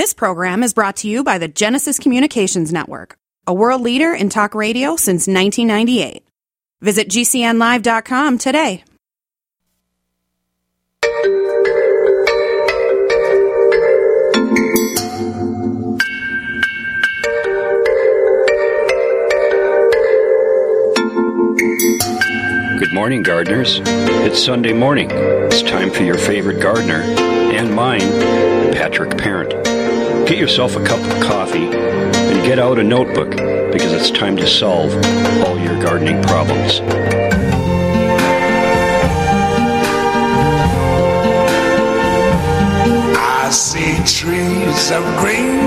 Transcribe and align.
This 0.00 0.14
program 0.14 0.62
is 0.62 0.72
brought 0.72 0.96
to 0.96 1.08
you 1.08 1.22
by 1.22 1.36
the 1.36 1.46
Genesis 1.46 1.98
Communications 1.98 2.72
Network, 2.72 3.18
a 3.46 3.52
world 3.52 3.82
leader 3.82 4.14
in 4.14 4.30
talk 4.30 4.54
radio 4.54 4.96
since 4.96 5.26
1998. 5.26 6.24
Visit 6.80 7.10
GCNlive.com 7.10 8.38
today. 8.38 8.82
Good 22.78 22.94
morning, 22.94 23.22
gardeners. 23.22 23.82
It's 23.84 24.42
Sunday 24.42 24.72
morning. 24.72 25.10
It's 25.10 25.60
time 25.60 25.90
for 25.90 26.04
your 26.04 26.16
favorite 26.16 26.62
gardener 26.62 27.02
and 27.02 27.74
mine, 27.74 28.00
Patrick 28.72 29.18
Parent. 29.18 29.69
Get 30.30 30.38
yourself 30.38 30.76
a 30.76 30.84
cup 30.84 31.00
of 31.00 31.22
coffee 31.24 31.66
and 31.66 32.46
get 32.46 32.60
out 32.60 32.78
a 32.78 32.84
notebook 32.84 33.30
because 33.72 33.92
it's 33.92 34.12
time 34.12 34.36
to 34.36 34.46
solve 34.46 34.94
all 35.44 35.58
your 35.58 35.76
gardening 35.82 36.22
problems. 36.22 36.78
I 43.18 43.50
see 43.50 43.96
trees 44.06 44.92
of 44.92 45.02
green, 45.18 45.66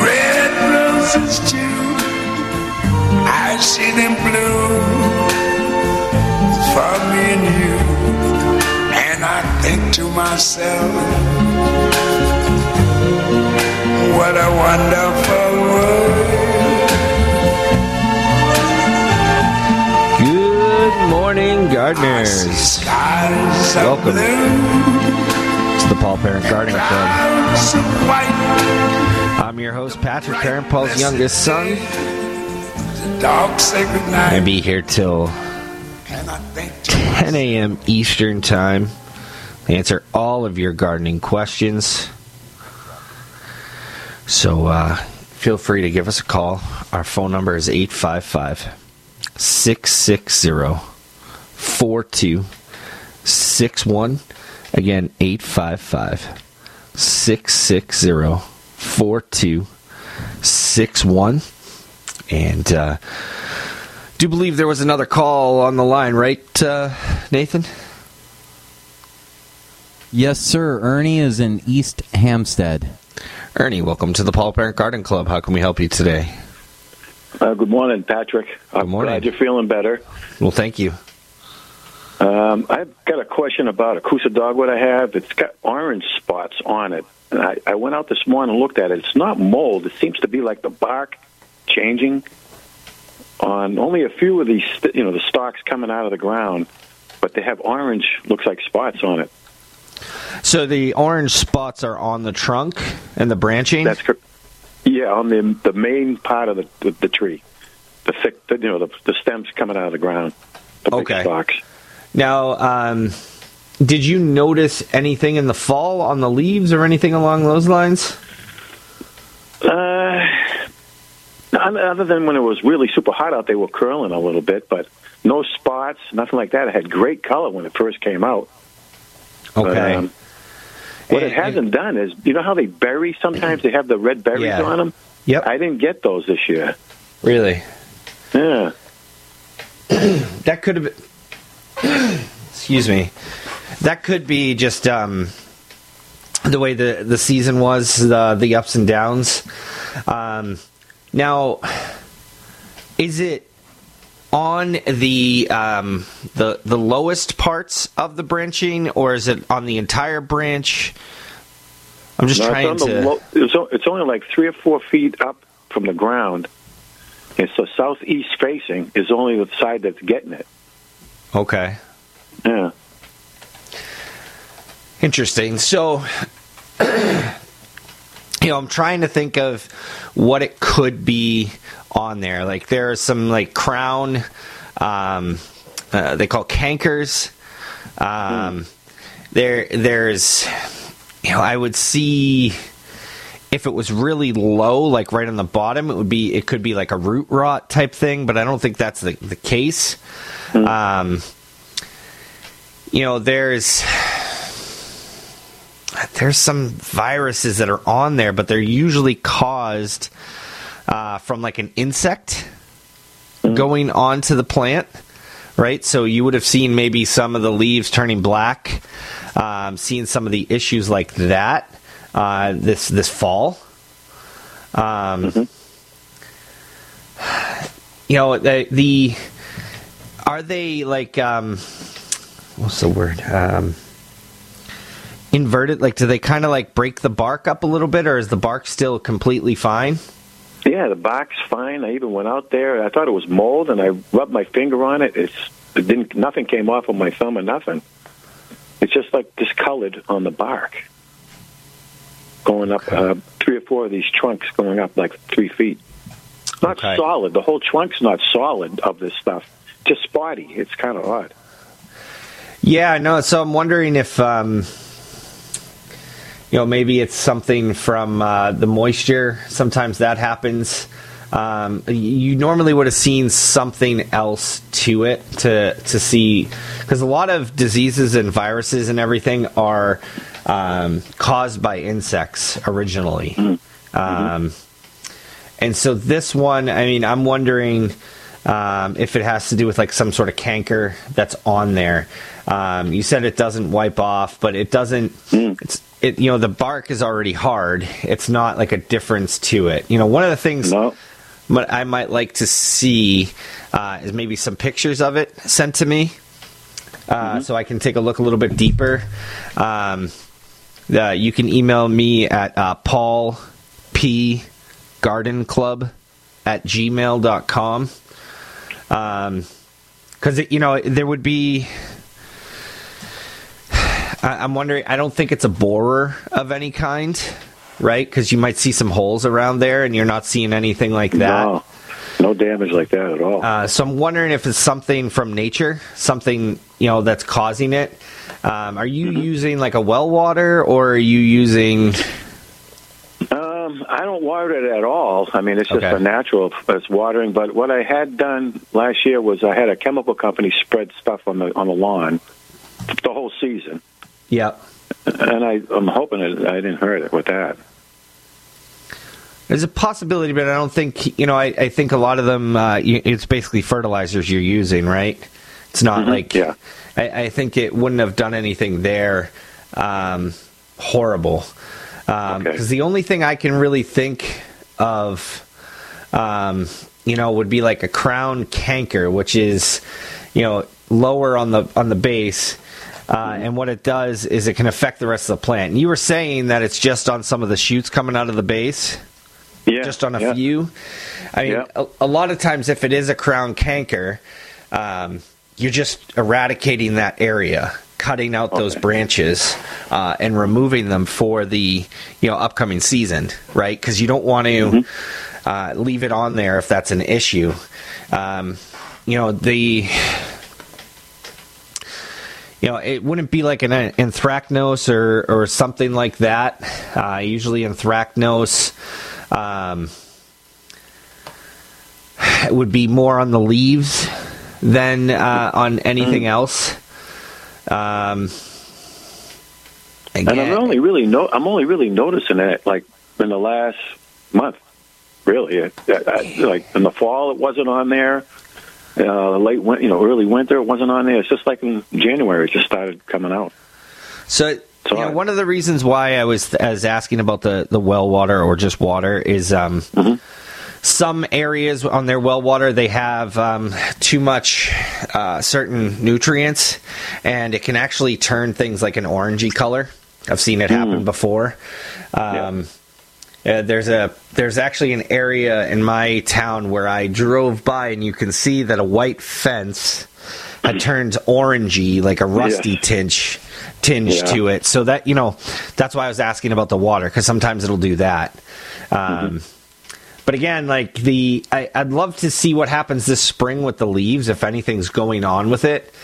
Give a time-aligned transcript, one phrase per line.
[0.00, 1.58] red roses too.
[3.28, 4.80] I see them bloom
[6.72, 7.76] for me and you.
[8.96, 11.36] And I think to myself,
[14.16, 16.16] what a wonderful world.
[20.18, 22.80] Good morning, gardeners.
[23.74, 24.12] Welcome.
[24.12, 26.88] blue, It's the Paul Parent Gardening Club.
[26.88, 29.42] clouds of white.
[29.44, 31.76] I'm your host, Patrick Parent, Paul's youngest son.
[33.20, 34.32] Dog say goodnight.
[34.32, 35.28] I'll be here till
[36.08, 37.78] And I think to 10 a.m.
[37.86, 38.88] Eastern Time
[39.68, 42.08] answer all of your gardening questions.
[44.26, 46.60] So uh, feel free to give us a call.
[46.92, 48.74] Our phone number is 855
[49.36, 50.84] 660
[51.54, 54.18] 4261.
[54.74, 56.42] Again, 855
[56.94, 58.44] 660
[58.76, 61.42] 4261.
[62.28, 62.96] And uh,
[64.18, 66.92] do believe there was another call on the line, right, uh,
[67.30, 67.62] Nathan?
[70.10, 70.80] Yes, sir.
[70.80, 72.90] Ernie is in East Hampstead.
[73.58, 75.28] Ernie, welcome to the Paul Parent Garden Club.
[75.28, 76.30] How can we help you today?
[77.40, 78.46] Uh, good morning, Patrick.
[78.70, 79.12] I'm morning.
[79.12, 80.02] glad you're feeling better.
[80.38, 80.92] Well, thank you.
[82.20, 85.16] Um, I've got a question about a Kousa dogwood I have.
[85.16, 87.06] It's got orange spots on it.
[87.30, 88.98] And I, I went out this morning and looked at it.
[88.98, 89.86] It's not mold.
[89.86, 91.16] It seems to be like the bark
[91.66, 92.24] changing
[93.40, 94.64] on only a few of these,
[94.94, 96.66] you know, the stalks coming out of the ground,
[97.22, 99.30] but they have orange, looks like spots on it.
[100.42, 102.80] So the orange spots are on the trunk
[103.16, 103.84] and the branching.
[103.84, 104.18] That's cor-
[104.84, 107.42] yeah, on the the main part of the the, the tree,
[108.04, 110.32] the thick, the, you know, the, the stems coming out of the ground,
[110.84, 111.22] the Okay.
[111.22, 111.54] stalks.
[112.14, 113.10] now, um,
[113.84, 118.16] did you notice anything in the fall on the leaves or anything along those lines?
[119.62, 120.24] Uh,
[121.52, 124.68] other than when it was really super hot out, they were curling a little bit,
[124.68, 124.86] but
[125.24, 126.68] no spots, nothing like that.
[126.68, 128.48] It had great color when it first came out.
[129.56, 129.94] Okay.
[129.94, 130.10] um,
[131.08, 133.62] what it hasn't done is, you know how they bury sometimes?
[133.62, 134.62] They have the red berries Yeah.
[134.62, 134.92] on them.
[135.26, 135.46] Yep.
[135.46, 136.76] I didn't get those this year.
[137.22, 137.62] really?
[138.34, 138.72] Yeah.
[140.44, 140.84] That could have
[141.82, 142.18] been.
[142.50, 143.10] excuse me.
[143.80, 145.28] That could be just um,
[146.44, 149.42] the way the the season was, the the ups and downs.
[150.06, 150.58] Um,
[151.12, 151.60] now,
[152.98, 153.50] is it
[154.36, 156.04] on the um,
[156.34, 160.92] the the lowest parts of the branching, or is it on the entire branch?
[162.18, 162.92] I'm just No, trying it's, to.
[162.92, 166.48] the low, it's, o- it's only like three or four feet up from the ground.
[167.38, 170.46] And so southeast facing is only the side that's getting it.
[171.34, 171.76] okay.
[172.44, 172.70] Yeah.
[175.02, 175.58] Interesting.
[175.58, 176.02] So,
[176.80, 176.86] you
[178.48, 179.64] know, I'm trying to think of
[180.14, 181.50] what it could be
[181.96, 182.44] on there.
[182.44, 184.22] Like there are some like crown,
[184.80, 185.38] um,
[185.92, 187.32] uh, they call cankers.
[187.98, 188.66] Um,
[189.32, 190.46] There, there's,
[191.22, 192.54] you know, I would see
[193.50, 196.62] if it was really low, like right on the bottom, it would be, it could
[196.62, 199.98] be like a root rot type thing, but I don't think that's the the case.
[200.54, 201.20] Um,
[202.92, 203.84] you know, there's
[206.14, 210.08] there's some viruses that are on there, but they're usually caused
[210.88, 212.48] uh, from like an insect
[213.42, 214.88] going onto the plant,
[215.56, 215.84] right?
[215.84, 218.82] So you would have seen maybe some of the leaves turning black,
[219.36, 221.72] um, seen some of the issues like that
[222.14, 223.58] uh, this this fall.
[224.74, 225.48] Um,
[228.08, 229.16] You know the, the
[230.24, 231.56] are they like um,
[232.54, 233.20] what's the word?
[233.20, 233.74] Um,
[235.32, 235.80] inverted?
[235.80, 238.28] Like, do they kind of like break the bark up a little bit, or is
[238.28, 239.98] the bark still completely fine?
[240.66, 241.84] Yeah, the bark's fine.
[241.84, 242.82] I even went out there.
[242.84, 245.16] I thought it was mold, and I rubbed my finger on it.
[245.16, 245.32] It's
[245.76, 246.14] it didn't.
[246.16, 247.82] Nothing came off of my thumb or nothing.
[248.80, 250.76] It's just like discolored on the bark.
[252.44, 255.78] going up uh, three or four of these trunks going up like three feet.
[256.62, 256.96] Not Okay.
[256.96, 257.32] solid.
[257.32, 259.44] The whole trunk's not solid of this stuff.
[259.84, 260.44] Just spotty.
[260.54, 261.32] It's kind of odd.
[262.62, 263.20] Yeah, no.
[263.20, 264.64] So I'm wondering if, um,
[266.50, 269.38] you know, maybe it's something from uh, the moisture.
[269.48, 270.88] Sometimes that happens.
[271.32, 276.48] Um, you normally would have seen something else to it to to see
[276.80, 280.00] because a lot of diseases and viruses and everything are
[280.46, 283.58] um, caused by insects originally.
[283.92, 284.52] Um,
[285.58, 287.92] and so this one, I mean, I'm wondering
[288.44, 292.06] um, if it has to do with like some sort of canker that's on there.
[292.46, 295.12] Um, you said it doesn't wipe off, but it doesn't.
[295.32, 296.18] It's it.
[296.18, 297.86] You know, the bark is already hard.
[298.02, 299.90] It's not like a difference to it.
[299.90, 300.94] You know, one of the things No.
[301.50, 303.28] I might like to see
[303.72, 306.12] uh, is maybe some pictures of it sent to me,
[307.08, 309.02] uh, so I can take a look a little bit deeper.
[309.56, 310.10] Um,
[310.92, 313.38] uh, you can email me at uh, Paul
[313.92, 314.42] P
[315.00, 315.90] Garden Club
[316.44, 317.90] at gmail.com.
[318.90, 319.44] Um,
[320.14, 321.68] because you know there would be.
[324.22, 324.84] I- I'm wondering.
[324.86, 327.20] I don't think it's a borer of any kind,
[327.80, 328.06] right?
[328.08, 331.44] Because you might see some holes around there, and you're not seeing anything like that.
[331.44, 331.62] No.
[332.18, 333.44] No damage like that at all.
[333.44, 337.92] Uh, so I'm wondering if it's something from nature, something you know that's causing it.
[338.42, 341.92] Um, are you using like a well water, or are you using?
[343.30, 345.28] Um, I don't water it at all.
[345.32, 345.94] I mean, it's just Okay.
[345.94, 347.32] a natural it's watering.
[347.32, 351.26] But what I had done last year was I had a chemical company spread stuff
[351.26, 352.20] on the on the lawn
[353.02, 353.82] the whole season,
[354.28, 354.60] Yep.
[355.06, 357.56] and I, I'm hoping that I didn't hurt it with that.
[359.48, 361.36] There's a possibility, but I don't think you know.
[361.36, 362.56] I, I think a lot of them.
[362.56, 365.16] Uh, you, it's basically fertilizers you're using, right?
[365.70, 366.34] It's not Mhm, like.
[366.34, 366.54] yeah.
[366.96, 369.30] I, I think it wouldn't have done anything there
[369.74, 370.32] um,
[370.78, 371.44] horrible.
[372.06, 372.56] Because Okay.
[372.64, 374.40] the only thing I can really think
[374.78, 375.44] of,
[376.12, 376.68] um,
[377.04, 379.80] you know, would be like a crown canker, which is,
[380.34, 382.56] you know, lower on the on the base.
[383.08, 385.70] Uh, and what it does is it can affect the rest of the plant.
[385.72, 388.34] And you were saying that it's just on some of the shoots coming out of
[388.34, 388.98] the base
[389.64, 390.34] Yeah, just on a yeah.
[390.34, 390.70] few.
[391.32, 391.64] I mean, Yeah.
[391.76, 394.20] a, a lot of times, if it is a crown canker,
[394.72, 395.20] um,
[395.56, 399.56] you're just eradicating that area, cutting out those branches,
[399.90, 401.84] uh, and removing them for the
[402.20, 403.80] you know upcoming season, right?
[403.80, 405.48] Because you don't want to Mm-hmm.
[405.48, 407.52] uh, leave it on there if that's an issue.
[408.10, 408.56] Um,
[409.06, 409.86] you know the.
[412.60, 416.62] You know, it wouldn't be like an anthracnose or, or something like that.
[416.96, 418.72] Uh, usually, anthracnose
[419.30, 419.90] um,
[422.44, 424.08] it would be more on the leaves
[424.62, 426.26] than uh, on anything Mm.
[426.28, 426.74] else.
[427.68, 428.30] Um,
[430.14, 432.84] And I'm only really no, I'm only really noticing it like
[433.18, 433.76] in the last
[434.32, 434.56] month.
[435.26, 438.24] Really, I- I- like in the fall, it wasn't on there.
[438.98, 441.18] Uh, late, win- you know, early winter, it wasn't on there.
[441.20, 443.52] It's just like in January, it just started coming out.
[444.26, 444.60] So, you
[444.94, 448.08] know, one of the reasons why I was I was asking about the, the well
[448.08, 450.14] water or just water is um, Mm-hmm.
[450.82, 454.72] some areas on their well water they have um, too much
[455.12, 456.78] uh, certain nutrients,
[457.24, 459.90] and it can actually turn things like an orangey color.
[460.28, 461.56] I've seen it happen before.
[462.14, 462.66] Um,
[463.46, 468.02] uh, there's a there's actually an area in my town where I drove by, and
[468.04, 470.06] you can see that a white fence
[470.64, 472.80] had turned orangey, like a rusty Yes.
[472.82, 473.40] tinge
[473.82, 474.24] tinge Yeah.
[474.24, 474.64] to it.
[474.66, 475.36] So that you know,
[475.76, 478.34] that's why I was asking about the water because sometimes it'll do that.
[478.90, 479.42] Um,
[480.24, 483.86] But again, like the, I, I'd love to see what happens this spring with the
[483.86, 485.94] leaves, if anything's going on with it,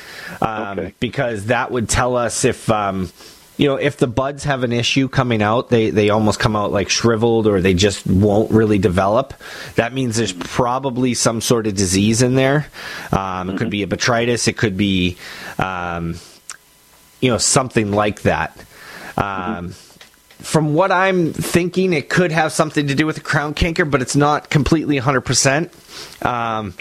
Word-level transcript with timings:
um, 0.40 0.78
Okay. 0.78 0.94
because 1.00 1.46
that 1.46 1.72
would 1.72 1.88
tell 1.88 2.16
us 2.16 2.44
if, 2.44 2.70
um, 2.70 3.10
you 3.56 3.68
know, 3.68 3.76
if 3.76 3.98
the 3.98 4.06
buds 4.06 4.44
have 4.44 4.64
an 4.64 4.72
issue 4.72 5.08
coming 5.08 5.42
out, 5.42 5.68
they 5.68 5.90
they 5.90 6.10
almost 6.10 6.40
come 6.40 6.56
out 6.56 6.72
like 6.72 6.88
shriveled, 6.88 7.46
or 7.46 7.60
they 7.60 7.74
just 7.74 8.06
won't 8.06 8.50
really 8.50 8.78
develop. 8.78 9.34
That 9.74 9.92
means 9.92 10.16
there's 10.16 10.32
probably 10.32 11.14
some 11.14 11.40
sort 11.40 11.66
of 11.66 11.74
disease 11.74 12.22
in 12.22 12.34
there. 12.34 12.66
Um, 13.12 13.50
It 13.50 13.58
could 13.58 13.70
be 13.70 13.82
a 13.82 13.86
botrytis. 13.86 14.48
It 14.48 14.56
could 14.56 14.76
be, 14.76 15.18
um, 15.58 16.16
you 17.20 17.30
know, 17.30 17.38
something 17.38 17.92
like 17.92 18.22
that. 18.22 18.56
Um, 19.16 19.74
from 20.40 20.74
what 20.74 20.90
I'm 20.90 21.32
thinking, 21.32 21.92
it 21.92 22.08
could 22.08 22.32
have 22.32 22.52
something 22.52 22.88
to 22.88 22.94
do 22.94 23.06
with 23.06 23.16
the 23.16 23.22
crown 23.22 23.54
canker, 23.54 23.84
but 23.84 24.02
it's 24.02 24.16
not 24.16 24.50
completely 24.50 24.98
100%. 24.98 26.24
Um, 26.24 26.74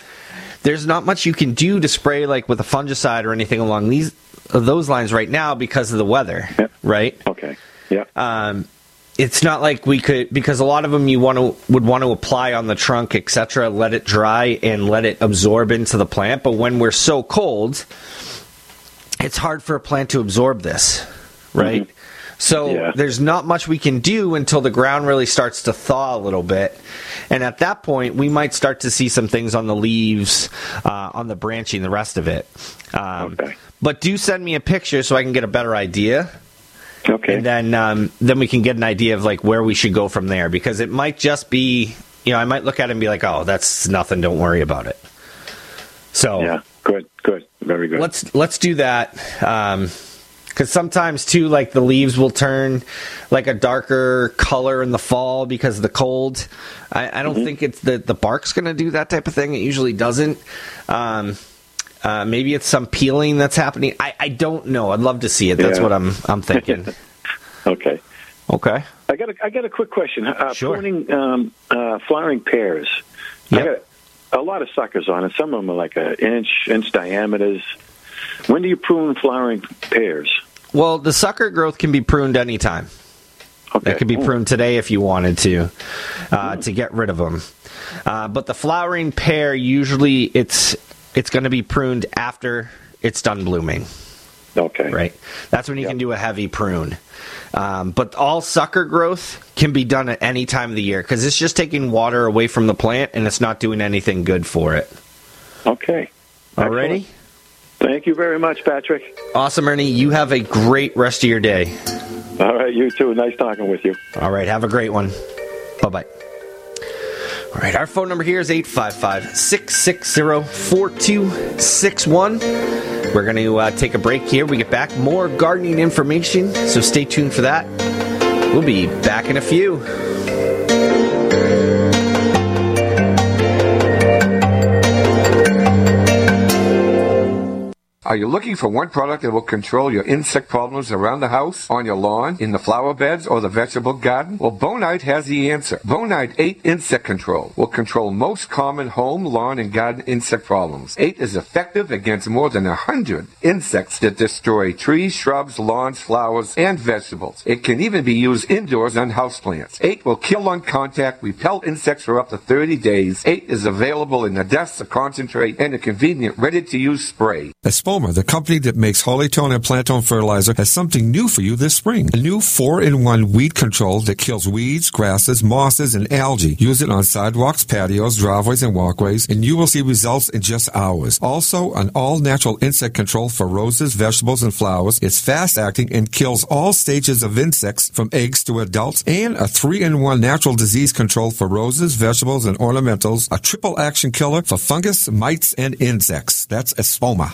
there's 0.64 0.88
not 0.88 1.06
much 1.06 1.26
you 1.26 1.34
can 1.34 1.54
do 1.54 1.80
to 1.80 1.88
spray 1.88 2.26
like 2.26 2.50
with 2.50 2.60
a 2.60 2.64
fungicide 2.64 3.26
or 3.26 3.34
anything 3.34 3.60
along 3.60 3.90
these 3.90 4.14
those 4.50 4.90
lines 4.90 5.14
right 5.14 5.30
now 5.30 5.56
because 5.56 5.92
of 5.92 5.98
the 5.98 6.06
weather, 6.06 6.50
Yeah. 6.60 6.68
right? 6.84 7.20
Okay. 7.28 7.58
Yeah. 7.90 8.06
Um, 8.16 8.68
it's 9.18 9.44
not 9.44 9.62
like 9.62 9.86
we 9.86 10.00
could 10.00 10.30
because 10.34 10.60
a 10.62 10.66
lot 10.66 10.86
of 10.86 10.92
them 10.92 11.08
you 11.08 11.20
want 11.20 11.38
to 11.38 11.56
would 11.72 11.86
want 11.86 12.04
to 12.04 12.12
apply 12.12 12.54
on 12.54 12.68
the 12.68 12.76
trunk, 12.76 13.14
etc. 13.14 13.70
Let 13.70 13.94
it 13.94 14.06
dry 14.06 14.58
and 14.64 14.90
let 14.90 15.06
it 15.06 15.18
absorb 15.22 15.72
into 15.72 15.98
the 15.98 16.06
plant. 16.06 16.44
But 16.44 16.54
when 16.54 16.80
we're 16.80 16.92
so 16.92 17.22
cold, 17.22 17.86
it's 19.20 19.38
hard 19.38 19.62
for 19.62 19.76
a 19.76 19.80
plant 19.80 20.12
to 20.12 20.20
absorb 20.22 20.62
this, 20.62 21.06
right? 21.54 21.88
So 22.40 22.72
Yeah. 22.74 22.92
there's 22.96 23.20
not 23.20 23.46
much 23.46 23.68
we 23.68 23.78
can 23.78 24.00
do 24.00 24.34
until 24.34 24.62
the 24.62 24.72
ground 24.72 25.06
really 25.06 25.28
starts 25.28 25.64
to 25.64 25.74
thaw 25.74 26.16
a 26.16 26.18
little 26.20 26.42
bit, 26.42 26.76
and 27.30 27.44
at 27.44 27.60
that 27.60 27.84
point 27.84 28.16
we 28.16 28.30
might 28.30 28.56
start 28.56 28.80
to 28.80 28.90
see 28.90 29.10
some 29.10 29.28
things 29.28 29.54
on 29.54 29.68
the 29.68 29.76
leaves, 29.76 30.50
uh, 30.84 31.12
on 31.14 31.28
the 31.28 31.36
branching, 31.36 31.84
the 31.84 31.90
rest 31.92 32.18
of 32.18 32.28
it. 32.28 32.48
Um, 32.96 33.34
Okay. 33.40 33.54
But 33.82 34.00
do 34.02 34.18
send 34.18 34.44
me 34.46 34.56
a 34.56 34.60
picture 34.60 35.02
so 35.04 35.16
I 35.16 35.24
can 35.24 35.34
get 35.34 35.44
a 35.44 35.48
better 35.48 35.76
idea 35.76 36.30
Okay. 37.10 37.34
and 37.36 37.44
then 37.46 37.74
um, 37.74 38.12
then 38.22 38.38
we 38.38 38.48
can 38.48 38.62
get 38.62 38.76
an 38.76 38.84
idea 38.84 39.16
of 39.16 39.24
like 39.24 39.44
where 39.44 39.64
we 39.64 39.74
should 39.74 39.94
go 39.94 40.08
from 40.08 40.28
there 40.28 40.50
because 40.50 40.80
it 40.80 40.90
might 40.92 41.18
just 41.18 41.50
be 41.50 41.96
you 42.24 42.34
know 42.34 42.38
I 42.40 42.46
might 42.46 42.64
look 42.64 42.80
at 42.80 42.90
it 42.90 42.92
and 42.92 43.00
be 43.00 43.10
like 43.10 43.24
oh 43.24 43.44
that's 43.44 43.88
nothing 43.88 44.22
don't 44.22 44.38
worry 44.38 44.62
about 44.62 44.86
it 44.86 45.00
so 46.14 46.42
Yeah. 46.42 46.62
Good. 46.84 47.08
Good. 47.24 47.48
Very 47.62 47.88
good. 47.88 48.00
let's 48.00 48.34
let's 48.36 48.58
do 48.60 48.76
that 48.76 49.14
because 50.48 50.72
sometimes 50.72 51.26
too 51.26 51.48
like 51.48 51.72
the 51.72 51.82
leaves 51.82 52.18
will 52.20 52.30
turn 52.30 52.84
like 53.32 53.48
a 53.48 53.54
darker 53.56 54.30
color 54.38 54.84
in 54.84 54.92
the 54.92 55.00
fall 55.00 55.46
because 55.48 55.78
of 55.78 55.82
the 55.84 55.90
cold 55.90 56.48
i, 56.92 57.20
I 57.20 57.24
don't 57.24 57.36
think 57.36 57.62
it's 57.64 57.80
the 57.80 57.98
the 58.00 58.14
bark's 58.16 58.52
gonna 58.54 58.74
do 58.74 58.92
that 58.92 59.10
type 59.10 59.28
of 59.28 59.34
thing 59.34 59.54
it 59.54 59.60
usually 59.60 59.94
doesn't 59.94 60.38
um 60.90 61.38
uh, 62.04 62.26
maybe 62.26 62.54
it's 62.54 62.66
some 62.66 62.88
peeling 62.88 63.38
that's 63.38 63.56
happening. 63.56 63.96
I, 64.00 64.14
I 64.20 64.30
don't 64.30 64.68
know. 64.68 64.92
I'd 64.92 65.00
love 65.02 65.22
to 65.22 65.30
see 65.30 65.52
it. 65.52 65.56
That's 65.58 65.78
Yeah. 65.78 65.84
what 65.84 65.94
I'm 65.94 66.14
I'm 66.26 66.42
thinking. 66.42 66.88
Okay. 67.68 68.00
okay. 68.50 68.84
I 69.08 69.16
got 69.16 69.30
a, 69.30 69.36
I 69.44 69.52
got 69.52 69.66
a 69.66 69.70
quick 69.70 69.92
question. 69.92 70.26
Uh, 70.26 70.52
Sure. 70.56 70.74
Pruning 70.74 71.12
um, 71.12 71.52
uh, 71.70 72.00
flowering 72.08 72.40
pears. 72.40 72.90
I 73.52 73.58
got 73.64 73.84
a 74.34 74.42
lot 74.42 74.64
of 74.64 74.70
suckers 74.74 75.08
on 75.08 75.26
it. 75.26 75.34
Some 75.38 75.54
of 75.54 75.60
them 75.62 75.70
are 75.70 75.76
like 75.76 75.96
an 75.96 76.16
inch, 76.16 76.68
inch 76.68 76.92
diameters. 76.92 77.62
When 78.48 78.64
do 78.64 78.68
you 78.68 78.78
prune 78.78 79.14
flowering 79.14 79.62
pears? 79.62 80.32
Well, 80.74 80.98
the 80.98 81.14
sucker 81.14 81.52
growth 81.52 81.78
can 81.78 81.92
be 81.92 82.02
pruned 82.02 82.36
anytime. 82.36 82.88
Okay. 83.76 83.92
That 83.92 84.00
could 84.00 84.08
be 84.08 84.18
pruned 84.18 84.48
today 84.48 84.78
if 84.78 84.90
you 84.90 85.02
wanted 85.02 85.38
to, 85.40 85.70
uh, 86.32 86.56
to 86.58 86.72
get 86.72 86.94
rid 86.96 87.12
of 87.12 87.18
them. 87.18 87.42
Uh, 88.06 88.28
but 88.28 88.48
the 88.48 88.54
flowering 88.56 89.12
pear 89.12 89.54
usually 89.54 90.24
it's 90.24 90.76
it's 91.16 91.30
going 91.30 91.44
to 91.44 91.50
be 91.50 91.62
pruned 91.62 92.06
after 92.16 92.70
it's 93.02 93.22
done 93.22 93.44
blooming, 93.46 93.86
Okay. 94.56 94.90
right? 94.90 95.14
That's 95.50 95.68
when 95.70 95.78
you 95.78 95.88
can 95.88 95.98
do 95.98 96.12
a 96.12 96.18
heavy 96.18 96.48
prune. 96.48 96.98
Um, 97.54 97.92
but 97.92 98.16
all 98.16 98.42
sucker 98.42 98.86
growth 98.86 99.52
can 99.56 99.74
be 99.74 99.84
done 99.84 100.10
at 100.10 100.22
any 100.24 100.46
time 100.46 100.70
of 100.70 100.76
the 100.76 100.82
year 100.82 101.02
because 101.02 101.26
it's 101.26 101.38
just 101.38 101.56
taking 101.58 101.92
water 101.92 102.26
away 102.26 102.48
from 102.48 102.68
the 102.68 102.74
plant 102.74 103.12
and 103.14 103.28
it's 103.28 103.42
not 103.42 103.60
doing 103.60 103.82
anything 103.82 104.24
good 104.24 104.46
for 104.46 104.76
it. 104.76 104.92
Okay. 105.66 106.10
Alrighty, 106.58 107.06
Thank 107.80 108.06
you 108.06 108.14
very 108.16 108.38
much, 108.40 108.64
Patrick. 108.64 109.18
awesome, 109.34 109.68
Ernie. 109.68 109.90
You 109.90 110.12
have 110.12 110.32
a 110.32 110.40
great 110.40 110.96
rest 110.96 111.24
of 111.24 111.30
your 111.30 111.40
day. 111.40 111.76
All 112.40 112.56
right, 112.56 112.74
you 112.74 112.92
too. 112.92 113.14
Nice 113.16 113.36
talking 113.38 113.70
with 113.70 113.84
you. 113.86 113.96
All 114.20 114.32
right, 114.32 114.48
have 114.48 114.64
a 114.64 114.68
great 114.68 114.90
one. 114.90 115.12
Bye 115.82 115.90
bye. 115.90 116.06
All 117.54 117.60
right, 117.60 117.76
our 117.76 117.86
phone 117.86 118.08
number 118.08 118.24
here 118.24 118.40
is 118.40 118.50
855 118.50 119.36
660 119.36 120.44
4261. 120.70 122.40
We're 123.14 123.26
going 123.26 123.36
to 123.36 123.58
uh, 123.58 123.72
take 123.72 123.94
a 123.94 124.00
break 124.00 124.22
here. 124.22 124.46
We 124.46 124.56
get 124.56 124.72
back 124.72 124.96
more 124.98 125.28
gardening 125.28 125.80
information, 125.80 126.56
so 126.56 126.80
stay 126.80 127.04
tuned 127.04 127.34
for 127.34 127.42
that. 127.42 127.68
We'll 128.54 128.62
be 128.62 128.88
back 128.88 129.26
in 129.26 129.36
a 129.36 129.42
few. 129.42 129.84
Are 138.04 138.16
you 138.16 138.28
looking 138.28 138.56
for 138.56 138.68
one 138.68 138.90
product 138.90 139.22
that 139.22 139.30
will 139.30 139.44
control 139.44 139.94
your 139.94 140.02
insect 140.02 140.50
problems 140.50 140.92
around 140.92 141.20
the 141.20 141.28
house, 141.28 141.70
on 141.70 141.86
your 141.86 141.96
lawn, 141.96 142.36
in 142.40 142.52
the 142.52 142.58
flower 142.58 142.96
beds, 142.96 143.28
or 143.28 143.42
the 143.42 143.48
vegetable 143.48 143.94
garden? 143.94 144.40
Well, 144.40 144.52
Bonide 144.52 145.04
has 145.04 145.28
the 145.28 145.52
answer. 145.52 145.80
Bonide 145.86 146.34
8 146.40 146.62
Insect 146.64 147.04
Control 147.04 147.54
will 147.56 147.68
control 147.68 148.10
most 148.10 148.50
common 148.50 148.88
home, 148.88 149.24
lawn, 149.24 149.60
and 149.60 149.72
garden 149.72 150.04
insect 150.08 150.46
problems. 150.46 150.96
8 150.98 151.20
is 151.20 151.36
effective 151.36 151.92
against 151.92 152.28
more 152.28 152.50
than 152.50 152.64
100 152.64 153.28
insects 153.44 154.00
that 154.00 154.18
destroy 154.18 154.74
trees, 154.74 155.14
shrubs, 155.14 155.60
lawns, 155.60 156.02
flowers, 156.02 156.56
and 156.58 156.80
vegetables. 156.80 157.44
It 157.46 157.64
can 157.64 157.80
even 157.80 158.04
be 158.04 158.16
used 158.16 158.50
indoors 158.50 158.98
on 158.98 159.12
houseplants. 159.12 159.78
8 159.80 160.06
will 160.06 160.16
kill 160.16 160.50
on 160.50 160.62
contact, 160.62 161.22
repel 161.22 161.62
insects 161.68 162.06
for 162.06 162.20
up 162.20 162.30
to 162.30 162.40
30 162.40 162.78
days. 162.78 163.22
8 163.28 163.44
is 163.48 163.66
available 163.66 164.26
in 164.26 164.38
a 164.38 164.44
dust, 164.44 164.82
a 164.82 164.86
concentrate, 164.86 165.60
and 165.60 165.76
a 165.76 165.78
convenient 165.78 166.36
ready-to-use 166.40 167.08
spray. 167.08 167.52
Espoma, 167.92 168.14
the 168.14 168.24
company 168.24 168.58
that 168.58 168.78
makes 168.78 169.02
Holly-tone 169.02 169.52
and 169.52 169.62
Plant-tone 169.62 170.02
fertilizer, 170.02 170.54
has 170.56 170.70
something 170.70 171.12
new 171.12 171.28
for 171.28 171.42
you 171.42 171.58
this 171.58 171.76
spring. 171.76 172.10
A 172.14 172.18
new 172.18 172.38
4-in-1 172.38 173.34
weed 173.34 173.54
control 173.54 174.00
that 174.02 174.18
kills 174.18 174.48
weeds, 174.48 174.90
grasses, 174.90 175.44
mosses, 175.44 175.94
and 175.94 176.10
algae. 176.14 176.56
Use 176.58 176.82
it 176.82 176.90
on 176.90 177.04
sidewalks, 177.04 177.66
patios, 177.66 178.16
driveways, 178.16 178.64
and 178.64 178.74
walkways, 178.74 179.28
and 179.28 179.44
you 179.44 179.58
will 179.58 179.68
see 179.68 179.82
results 179.82 180.30
in 180.30 180.40
just 180.40 180.74
hours. 180.74 181.20
Also, 181.22 181.74
an 181.74 181.92
all-natural 181.94 182.58
insect 182.62 182.96
control 182.96 183.28
for 183.28 183.46
roses, 183.46 183.94
vegetables, 183.94 184.42
and 184.42 184.54
flowers. 184.54 184.98
It's 185.00 185.20
fast-acting 185.20 185.92
and 185.92 186.10
kills 186.10 186.46
all 186.46 186.72
stages 186.72 187.24
of 187.24 187.38
insects 187.38 187.90
from 187.90 188.08
eggs 188.14 188.42
to 188.46 188.62
adults, 188.62 189.04
and 189.06 189.36
a 189.36 189.52
3-in-1 189.52 190.22
natural 190.22 190.56
disease 190.56 190.94
control 190.94 191.32
for 191.32 191.46
roses, 191.46 191.96
vegetables, 191.96 192.46
and 192.46 192.58
ornamentals. 192.60 193.28
A 193.32 193.38
triple 193.38 193.78
action 193.78 194.14
killer 194.14 194.44
for 194.44 194.58
fungus, 194.58 195.12
mites, 195.12 195.54
and 195.56 195.76
insects. 195.82 196.46
That's 196.46 196.74
Espoma. 196.76 197.34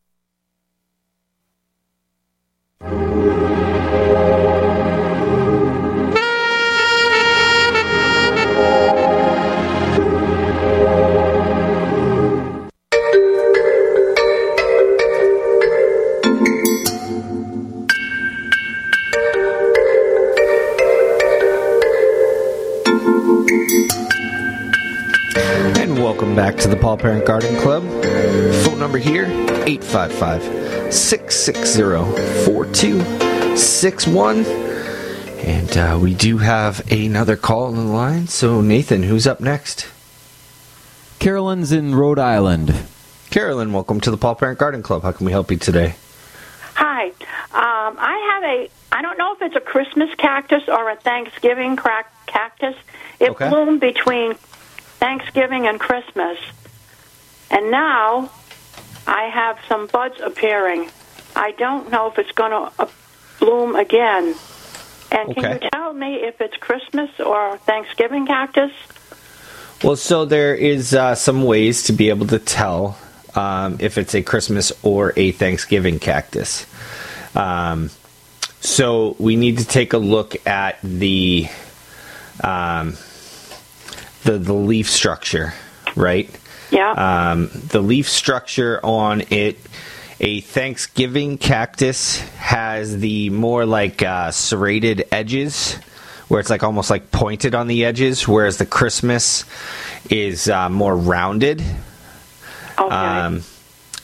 Paul 26.91 26.97
Parent 26.97 27.25
Garden 27.25 27.55
Club. 27.61 27.83
Phone 28.65 28.77
number 28.77 28.97
here 28.97 29.23
855 29.23 30.93
660 30.93 32.43
4261. 32.43 34.43
And 35.47 35.77
uh, 35.77 35.97
we 36.01 36.13
do 36.13 36.39
have 36.39 36.85
another 36.91 37.37
call 37.37 37.67
on 37.67 37.75
the 37.77 37.83
line. 37.83 38.27
So, 38.27 38.59
Nathan, 38.59 39.03
who's 39.03 39.25
up 39.25 39.39
next? 39.39 39.87
Carolyn's 41.19 41.71
in 41.71 41.95
Rhode 41.95 42.19
Island. 42.19 42.75
Carolyn, 43.29 43.71
welcome 43.71 44.01
to 44.01 44.11
the 44.11 44.17
Paul 44.17 44.35
Parent 44.35 44.59
Garden 44.59 44.83
Club. 44.83 45.03
How 45.03 45.13
can 45.13 45.25
we 45.25 45.31
help 45.31 45.49
you 45.49 45.55
today? 45.55 45.95
Hi. 46.73 47.05
Um, 47.07 47.13
I 47.53 48.31
have 48.33 48.43
a, 48.43 48.69
I 48.91 49.01
don't 49.01 49.17
know 49.17 49.33
if 49.35 49.41
it's 49.41 49.55
a 49.55 49.61
Christmas 49.61 50.13
cactus 50.15 50.63
or 50.67 50.89
a 50.89 50.97
Thanksgiving 50.97 51.77
crack 51.77 52.11
cactus. 52.27 52.75
It 53.21 53.29
Okay. 53.29 53.47
bloomed 53.47 53.79
between 53.79 54.33
Thanksgiving 54.99 55.67
and 55.67 55.79
Christmas. 55.79 56.37
And 57.51 57.69
now 57.69 58.31
I 59.05 59.25
have 59.25 59.59
some 59.67 59.85
buds 59.87 60.19
appearing. 60.19 60.89
I 61.35 61.51
don't 61.51 61.91
know 61.91 62.07
if 62.07 62.17
it's 62.17 62.31
going 62.31 62.51
to 62.51 62.71
uh, 62.79 62.87
bloom 63.39 63.75
again. 63.75 64.33
And 65.11 65.35
can 65.35 65.45
Okay. 65.45 65.59
you 65.65 65.69
tell 65.71 65.93
me 65.93 66.15
if 66.15 66.39
it's 66.39 66.55
Christmas 66.57 67.09
or 67.19 67.57
Thanksgiving 67.59 68.25
cactus? 68.25 68.71
Well, 69.83 69.97
so 69.97 70.25
there 70.25 70.55
is 70.55 70.93
uh, 70.93 71.15
some 71.15 71.43
ways 71.43 71.83
to 71.83 71.93
be 71.93 72.09
able 72.09 72.27
to 72.27 72.39
tell 72.39 72.97
um, 73.35 73.77
if 73.79 73.97
it's 73.97 74.15
a 74.15 74.21
Christmas 74.21 74.71
or 74.83 75.13
a 75.17 75.31
Thanksgiving 75.31 75.99
cactus. 75.99 76.65
Um, 77.35 77.89
so 78.61 79.15
we 79.19 79.35
need 79.35 79.57
to 79.57 79.65
take 79.65 79.93
a 79.93 79.97
look 79.97 80.47
at 80.47 80.77
the 80.83 81.47
um, 82.43 82.95
the 84.23 84.37
the 84.37 84.53
leaf 84.53 84.89
structure, 84.89 85.53
right? 85.95 86.29
Yeah. 86.71 86.91
Um, 87.31 87.49
the 87.67 87.81
leaf 87.81 88.09
structure 88.09 88.79
on 88.83 89.23
it. 89.29 89.59
A 90.23 90.41
Thanksgiving 90.41 91.39
cactus 91.39 92.19
has 92.37 92.99
the 92.99 93.31
more 93.31 93.65
like 93.65 94.03
uh, 94.03 94.29
serrated 94.29 95.07
edges, 95.11 95.73
where 96.27 96.39
it's 96.39 96.49
like 96.51 96.61
almost 96.61 96.91
like 96.91 97.09
pointed 97.09 97.55
on 97.55 97.67
the 97.67 97.85
edges, 97.85 98.27
whereas 98.27 98.57
the 98.57 98.67
Christmas 98.67 99.45
is 100.11 100.47
uh, 100.47 100.69
more 100.69 100.95
rounded. 100.95 101.63
Um, 102.77 103.41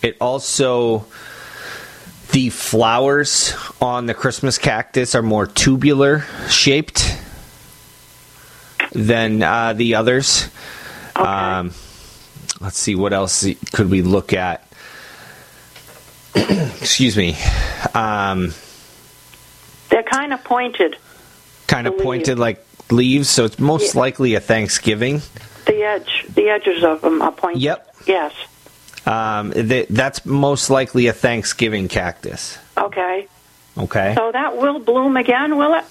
it 0.02 0.18
also 0.20 1.06
the 2.32 2.50
flowers 2.50 3.54
on 3.82 4.06
the 4.06 4.14
Christmas 4.14 4.58
cactus 4.58 5.16
are 5.16 5.22
more 5.22 5.46
tubular 5.46 6.26
shaped 6.50 7.16
than 8.92 9.44
uh, 9.44 9.74
the 9.74 9.96
others. 9.96 10.50
Um, 11.16 11.72
let's 12.60 12.78
see 12.78 12.96
what 12.96 13.14
else 13.14 13.46
could 13.74 13.90
we 13.90 14.02
look 14.02 14.34
at. 14.34 14.64
Excuse 16.36 17.18
me. 17.18 17.36
Um, 17.94 18.54
They're 19.90 20.04
kind 20.04 20.34
of 20.34 20.44
pointed. 20.44 20.98
kind 21.68 21.88
of 21.88 21.98
pointed 21.98 22.40
like 22.40 22.64
leaves, 22.92 23.30
so 23.30 23.46
it's 23.46 23.60
most 23.60 23.96
likely 23.96 24.36
a 24.36 24.40
Thanksgiving. 24.40 25.22
The 25.66 25.84
edge, 25.84 26.26
the 26.34 26.50
edges 26.50 26.84
of 26.84 27.02
them 27.02 27.22
are 27.22 27.32
pointed. 27.32 27.62
Yep. 27.62 27.96
Yes. 28.06 28.34
Um, 29.06 29.52
th- 29.52 29.88
that's 29.90 30.26
most 30.26 30.70
likely 30.70 31.08
a 31.08 31.14
Thanksgiving 31.14 31.88
cactus. 31.88 32.58
Okay. 32.78 33.28
Okay. 33.78 34.14
So 34.16 34.32
that 34.32 34.58
will 34.58 34.80
bloom 34.80 35.18
again, 35.18 35.58
will 35.58 35.74
it? 35.76 35.86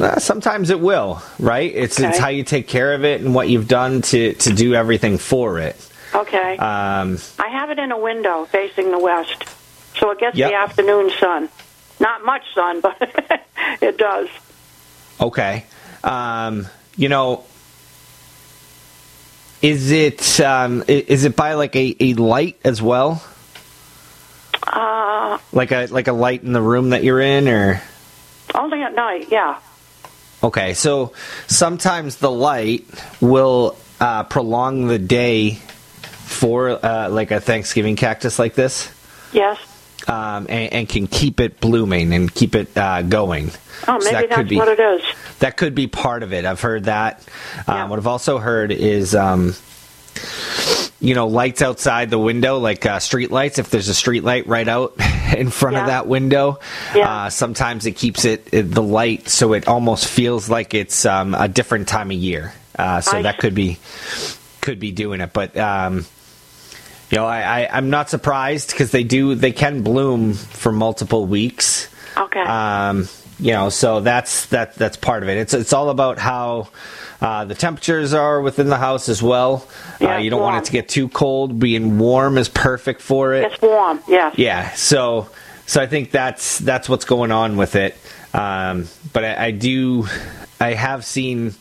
Uh, 0.00 0.18
sometimes 0.18 0.70
it 0.70 0.80
will, 0.80 1.20
right? 1.38 1.72
It's 1.74 1.98
it's 1.98 2.16
how 2.18 2.28
you 2.28 2.44
take 2.44 2.68
care 2.68 2.94
of 2.94 3.04
it 3.04 3.20
and 3.20 3.34
what 3.34 3.48
you've 3.48 3.68
done 3.68 4.02
to 4.02 4.34
to 4.34 4.52
do 4.52 4.74
everything 4.74 5.18
for 5.18 5.58
it. 5.58 5.89
Okay. 6.14 6.56
Um, 6.56 7.18
I 7.38 7.48
have 7.48 7.70
it 7.70 7.78
in 7.78 7.92
a 7.92 7.98
window 7.98 8.44
facing 8.46 8.90
the 8.90 8.98
west, 8.98 9.44
so 9.98 10.10
it 10.10 10.18
gets 10.18 10.36
Yep. 10.36 10.50
the 10.50 10.56
afternoon 10.56 11.10
sun. 11.18 11.48
Not 12.00 12.24
much 12.24 12.42
sun, 12.54 12.80
but 12.80 12.96
it 13.82 13.96
does. 13.98 14.28
okay. 15.20 15.64
Um, 16.02 16.66
you 16.96 17.08
know, 17.10 17.44
is 19.62 19.90
it 19.90 20.40
um, 20.40 20.82
is 20.88 21.24
it 21.24 21.36
by 21.36 21.54
like 21.54 21.76
a, 21.76 21.94
a 22.00 22.14
light 22.14 22.56
as 22.64 22.80
well? 22.80 23.22
Uh, 24.66 25.38
Like 25.52 25.70
a 25.72 25.86
like 25.90 26.08
a 26.08 26.12
light 26.12 26.42
in 26.42 26.52
the 26.52 26.62
room 26.62 26.90
that 26.90 27.04
you're 27.04 27.20
in, 27.20 27.48
or 27.48 27.82
only 28.54 28.82
at 28.82 28.94
night, 28.94 29.28
yeah. 29.30 29.58
Okay, 30.42 30.72
so 30.74 31.12
sometimes 31.46 32.16
the 32.16 32.30
light 32.30 32.86
will 33.20 33.76
uh, 34.00 34.22
prolong 34.24 34.86
the 34.86 34.98
day 34.98 35.58
for 36.30 36.70
uh, 36.84 37.08
like 37.08 37.30
a 37.30 37.40
Thanksgiving 37.40 37.96
cactus 37.96 38.38
like 38.38 38.54
this, 38.54 38.90
Yes. 39.32 39.58
um, 40.08 40.46
and, 40.48 40.72
and 40.72 40.88
can 40.88 41.06
keep 41.06 41.40
it 41.40 41.60
blooming 41.60 42.12
and 42.12 42.32
keep 42.32 42.54
it 42.54 42.76
uh, 42.76 43.02
going. 43.02 43.50
Oh, 43.88 43.98
So 43.98 44.04
maybe 44.04 44.10
that 44.12 44.28
that's 44.28 44.34
could 44.36 44.48
be, 44.48 44.56
what 44.56 44.68
it 44.68 44.78
is. 44.80 45.02
That 45.40 45.56
could 45.56 45.74
be 45.74 45.86
part 45.86 46.22
of 46.22 46.32
it. 46.32 46.44
I've 46.44 46.60
heard 46.60 46.84
that. 46.84 47.26
Um, 47.66 47.88
What 47.90 47.98
I've 47.98 48.06
also 48.06 48.38
heard 48.38 48.70
is 48.72 49.14
um, 49.14 49.54
you 51.00 51.14
know, 51.14 51.26
lights 51.28 51.62
outside 51.62 52.10
the 52.10 52.18
window, 52.18 52.58
like 52.58 52.84
uh, 52.86 52.98
street 52.98 53.30
lights. 53.30 53.58
If 53.58 53.70
there's 53.70 53.88
a 53.88 53.94
street 53.94 54.22
light 54.22 54.46
right 54.46 54.68
out 54.68 54.94
in 55.36 55.50
front 55.50 55.76
Yeah. 55.76 55.80
of 55.82 55.86
that 55.88 56.06
window, 56.06 56.58
Yeah. 56.94 57.24
uh, 57.24 57.30
sometimes 57.30 57.86
it 57.86 57.92
keeps 57.92 58.24
it, 58.24 58.48
it 58.52 58.70
the 58.70 58.82
light 58.82 59.28
so 59.28 59.52
it 59.54 59.66
almost 59.66 60.06
feels 60.06 60.48
like 60.50 60.74
it's 60.74 61.04
um, 61.06 61.34
a 61.34 61.48
different 61.48 61.88
time 61.88 62.10
of 62.10 62.16
year. 62.16 62.52
Uh, 62.78 63.00
so 63.00 63.18
I 63.18 63.22
that 63.22 63.36
see. 63.36 63.40
could 63.40 63.54
be 63.54 63.78
could 64.60 64.78
be 64.78 64.92
doing 64.92 65.20
it, 65.20 65.32
but. 65.32 65.56
You 67.10 67.18
know, 67.18 67.26
I, 67.26 67.62
I, 67.62 67.68
I'm 67.72 67.90
not 67.90 68.08
surprised 68.08 68.70
because 68.70 68.92
they 68.92 69.02
do 69.04 69.34
they 69.34 69.52
can 69.52 69.82
bloom 69.82 70.34
for 70.34 70.70
multiple 70.70 71.26
weeks. 71.26 71.88
Okay. 72.16 72.40
Um, 72.40 73.08
you 73.40 73.52
know, 73.52 73.68
so 73.68 74.00
that's 74.00 74.46
that 74.46 74.74
that's 74.74 74.96
part 74.96 75.22
of 75.22 75.28
it. 75.28 75.38
It's 75.38 75.54
it's 75.54 75.72
all 75.72 75.90
about 75.90 76.18
how 76.18 76.68
uh, 77.20 77.44
the 77.46 77.54
temperatures 77.54 78.14
are 78.14 78.40
within 78.40 78.68
the 78.68 78.76
house 78.76 79.08
as 79.08 79.22
well. 79.22 79.66
Yeah, 80.00 80.16
uh, 80.16 80.18
you 80.18 80.30
don't 80.30 80.40
want 80.40 80.58
it 80.58 80.66
to 80.66 80.72
get 80.72 80.88
too 80.88 81.08
cold. 81.08 81.58
Being 81.58 81.98
warm 81.98 82.38
is 82.38 82.48
perfect 82.48 83.00
for 83.00 83.34
it. 83.34 83.52
It's 83.52 83.62
warm. 83.62 84.00
Yes. 84.06 84.38
Yeah. 84.38 84.70
So 84.72 85.28
so 85.66 85.80
I 85.80 85.86
think 85.86 86.10
that's 86.10 86.58
that's 86.58 86.88
what's 86.88 87.04
going 87.04 87.32
on 87.32 87.56
with 87.56 87.76
it. 87.76 87.96
Um, 88.32 88.88
but 89.12 89.24
I, 89.24 89.46
I 89.46 89.50
do 89.50 90.06
I 90.60 90.74
have 90.74 91.04
seen 91.04 91.54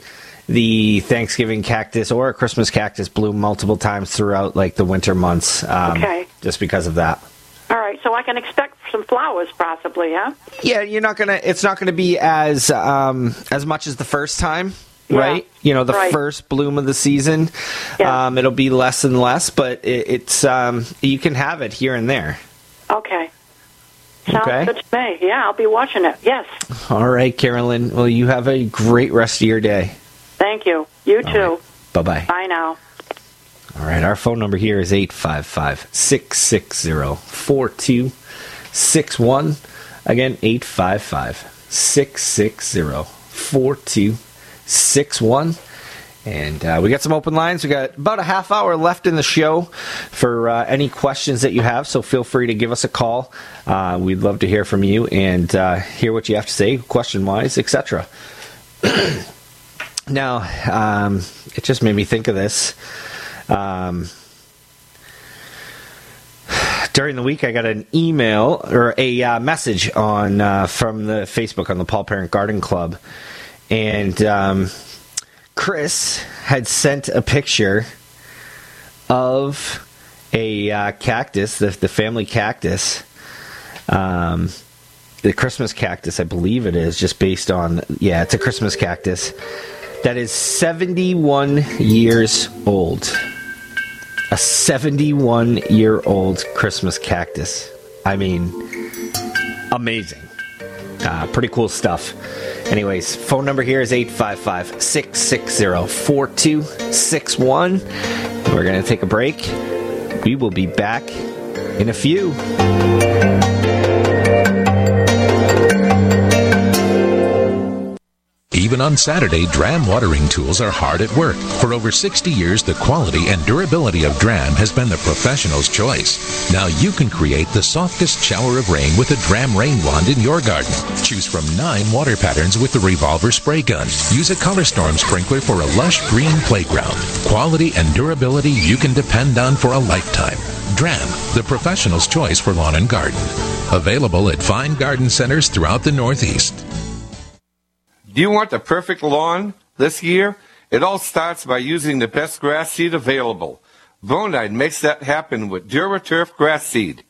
the 0.49 0.99
Thanksgiving 1.01 1.61
cactus 1.63 2.11
or 2.11 2.29
a 2.29 2.33
Christmas 2.33 2.69
cactus 2.71 3.07
bloom 3.07 3.39
multiple 3.39 3.77
times 3.77 4.11
throughout 4.11 4.55
like 4.55 4.75
the 4.75 4.83
winter 4.85 5.13
months. 5.15 5.63
Um, 5.63 5.97
Okay. 5.97 6.25
Just 6.41 6.59
because 6.59 6.87
of 6.87 6.95
that. 6.95 7.23
All 7.69 7.77
right. 7.77 7.99
So 8.01 8.13
I 8.15 8.23
can 8.23 8.35
expect 8.37 8.75
some 8.91 9.03
flowers, 9.03 9.47
possibly, 9.57 10.13
huh? 10.13 10.31
Yeah, 10.63 10.81
you're 10.81 11.01
not 11.01 11.17
gonna. 11.17 11.39
It's 11.43 11.63
not 11.63 11.77
gonna 11.79 11.91
be 11.91 12.17
as 12.17 12.71
um, 12.71 13.35
as 13.51 13.65
much 13.65 13.85
as 13.87 13.97
the 13.97 14.05
first 14.05 14.39
time, 14.39 14.73
Yeah, 15.07 15.17
right? 15.19 15.47
You 15.61 15.73
know, 15.75 15.83
the 15.83 15.93
right. 15.93 16.11
first 16.11 16.49
bloom 16.49 16.77
of 16.79 16.85
the 16.85 16.93
season. 16.95 17.49
Um, 18.03 18.37
it'll 18.39 18.51
be 18.51 18.69
less 18.71 19.03
and 19.03 19.19
less, 19.21 19.49
but 19.51 19.85
it, 19.85 20.09
it's 20.09 20.43
um, 20.45 20.85
you 21.01 21.19
can 21.19 21.35
have 21.35 21.61
it 21.61 21.73
here 21.73 21.93
and 21.93 22.09
there. 22.09 22.39
Okay. 22.89 23.29
Sounds 24.31 24.47
Okay. 24.47 24.65
good 24.65 24.77
to 24.91 24.97
me. 24.97 25.17
Yeah, 25.27 25.43
I'll 25.45 25.53
be 25.53 25.67
watching 25.67 26.05
it. 26.05 26.15
Yes. 26.23 26.45
All 26.89 27.07
right, 27.07 27.37
Carolyn. 27.37 27.93
Well, 27.95 28.07
you 28.09 28.27
have 28.27 28.47
a 28.47 28.65
great 28.65 29.11
rest 29.11 29.41
of 29.41 29.47
your 29.47 29.59
day. 29.61 29.91
Thank 30.39 30.65
you. 30.65 30.87
You 31.05 31.21
too. 31.21 31.59
Bye 31.93 32.01
bye. 32.01 32.25
Bye 32.27 32.47
now. 32.47 32.77
All 33.77 33.85
right, 33.85 34.03
our 34.03 34.15
phone 34.15 34.39
number 34.39 34.57
here 34.57 34.79
is 34.79 34.91
855 34.91 35.89
660 35.91 37.15
4261. 37.15 39.55
Again, 40.05 40.37
855 40.41 41.65
660 41.69 42.81
4261. 43.29 45.55
And 46.25 46.65
uh, 46.65 46.79
we 46.81 46.89
got 46.89 47.01
some 47.01 47.13
open 47.13 47.33
lines. 47.33 47.63
We 47.63 47.69
got 47.69 47.97
about 47.97 48.19
a 48.19 48.23
half 48.23 48.51
hour 48.51 48.75
left 48.75 49.07
in 49.07 49.15
the 49.15 49.23
show 49.23 49.63
for 50.11 50.49
uh, 50.49 50.65
any 50.65 50.89
questions 50.89 51.41
that 51.41 51.53
you 51.53 51.61
have. 51.61 51.87
So 51.87 52.01
feel 52.01 52.23
free 52.23 52.47
to 52.47 52.53
give 52.53 52.71
us 52.71 52.83
a 52.83 52.89
call. 52.89 53.31
Uh, 53.65 53.97
we'd 54.01 54.19
love 54.19 54.39
to 54.39 54.47
hear 54.47 54.65
from 54.65 54.83
you 54.83 55.07
and 55.07 55.53
uh, 55.55 55.75
hear 55.75 56.11
what 56.11 56.27
you 56.27 56.35
have 56.35 56.47
to 56.47 56.53
say, 56.53 56.77
question 56.77 57.25
wise, 57.25 57.57
etc. 57.57 58.07
now, 60.09 60.47
um, 60.71 61.21
it 61.55 61.63
just 61.63 61.83
made 61.83 61.95
me 61.95 62.03
think 62.03 62.27
of 62.27 62.35
this. 62.35 62.75
Um, 63.47 64.07
during 66.93 67.15
the 67.15 67.23
week, 67.23 67.43
I 67.43 67.51
got 67.51 67.65
an 67.65 67.85
email 67.93 68.61
or 68.63 68.93
a 68.97 69.23
uh, 69.23 69.39
message 69.39 69.91
on 69.95 70.41
uh, 70.41 70.67
from 70.67 71.05
the 71.05 71.21
Facebook 71.21 71.69
on 71.69 71.77
the 71.77 71.85
Paul 71.85 72.03
Parent 72.03 72.31
Garden 72.31 72.61
Club, 72.61 72.97
and 73.69 74.21
um, 74.23 74.69
Chris 75.55 76.23
had 76.43 76.67
sent 76.67 77.09
a 77.09 77.21
picture 77.21 77.85
of 79.09 79.85
a 80.33 80.71
uh, 80.71 80.91
cactus, 80.93 81.59
the, 81.59 81.69
the 81.69 81.87
family 81.87 82.25
cactus, 82.25 83.03
um, 83.87 84.49
the 85.21 85.33
Christmas 85.33 85.73
cactus, 85.73 86.19
I 86.19 86.23
believe 86.23 86.65
it 86.65 86.75
is, 86.75 86.97
just 86.97 87.19
based 87.19 87.51
on 87.51 87.81
yeah, 87.99 88.23
it's 88.23 88.33
a 88.33 88.37
Christmas 88.39 88.75
cactus 88.75 89.33
that 90.03 90.17
is 90.17 90.31
71 90.31 91.63
years 91.79 92.49
old. 92.65 93.11
A 94.31 94.37
71 94.37 95.57
year 95.69 96.01
old 96.05 96.43
Christmas 96.55 96.97
cactus. 96.97 97.69
I 98.05 98.15
mean, 98.15 98.53
amazing. 99.71 100.21
Uh, 101.01 101.27
pretty 101.27 101.47
cool 101.47 101.69
stuff. 101.69 102.13
Anyways, 102.67 103.15
phone 103.15 103.45
number 103.45 103.63
here 103.63 103.81
is 103.81 103.91
855 103.91 104.81
660 104.81 105.87
4261. 105.87 107.79
We're 108.53 108.63
going 108.63 108.81
to 108.81 108.87
take 108.87 109.03
a 109.03 109.07
break. 109.07 109.37
We 110.23 110.35
will 110.35 110.51
be 110.51 110.67
back 110.67 111.09
in 111.79 111.89
a 111.89 111.93
few. 111.93 112.33
Even 118.69 118.81
on 118.81 118.95
Saturday, 118.95 119.47
Dramm 119.47 119.87
watering 119.87 120.29
tools 120.29 120.61
are 120.61 120.69
hard 120.69 121.01
at 121.01 121.11
work. 121.17 121.35
For 121.59 121.73
over 121.73 121.89
60 121.89 122.29
years, 122.29 122.61
the 122.61 122.75
quality 122.75 123.29
and 123.29 123.43
durability 123.47 124.03
of 124.03 124.19
Dramm 124.19 124.53
has 124.57 124.71
been 124.71 124.89
the 124.89 124.97
professional's 124.97 125.67
choice. 125.67 126.53
Now 126.53 126.67
you 126.67 126.91
can 126.91 127.09
create 127.09 127.47
the 127.47 127.63
softest 127.63 128.23
shower 128.23 128.59
of 128.59 128.69
rain 128.69 128.95
with 128.95 129.09
a 129.09 129.27
Dramm 129.27 129.57
rain 129.57 129.83
wand 129.83 130.07
in 130.07 130.19
your 130.19 130.39
garden. 130.39 130.71
Choose 131.01 131.25
from 131.25 131.49
nine 131.57 131.91
water 131.91 132.15
patterns 132.15 132.59
with 132.59 132.71
the 132.71 132.79
revolver 132.79 133.31
spray 133.31 133.63
gun. 133.63 133.87
Use 134.13 134.29
a 134.29 134.35
color 134.35 134.63
storm 134.63 134.97
sprinkler 134.97 135.41
for 135.41 135.61
a 135.61 135.71
lush 135.75 136.07
green 136.07 136.37
playground. 136.41 136.93
Quality 137.25 137.71
and 137.75 137.91
durability 137.95 138.51
you 138.51 138.77
can 138.77 138.93
depend 138.93 139.39
on 139.39 139.55
for 139.55 139.73
a 139.73 139.79
lifetime. 139.79 140.37
Dramm, 140.75 141.09
the 141.33 141.43
professional's 141.43 142.05
choice 142.05 142.39
for 142.39 142.53
lawn 142.53 142.75
and 142.75 142.87
garden. 142.87 143.17
Available 143.73 144.29
at 144.29 144.43
fine 144.43 144.75
garden 144.75 145.09
centers 145.09 145.49
throughout 145.49 145.81
the 145.81 145.91
Northeast. 145.91 146.53
Do 148.11 148.21
you 148.21 148.31
want 148.31 148.49
the 148.49 148.59
perfect 148.59 149.03
lawn 149.03 149.53
this 149.77 150.01
year? 150.01 150.35
It 150.71 150.81
all 150.81 150.97
starts 150.97 151.45
by 151.45 151.59
using 151.59 151.99
the 151.99 152.07
best 152.07 152.41
grass 152.41 152.71
seed 152.71 152.95
available. 152.95 153.61
Bonide 154.03 154.51
makes 154.51 154.81
that 154.81 155.03
happen 155.03 155.47
with 155.47 155.69
DuraTurf 155.69 156.35
grass 156.35 156.65
seed. 156.65 157.03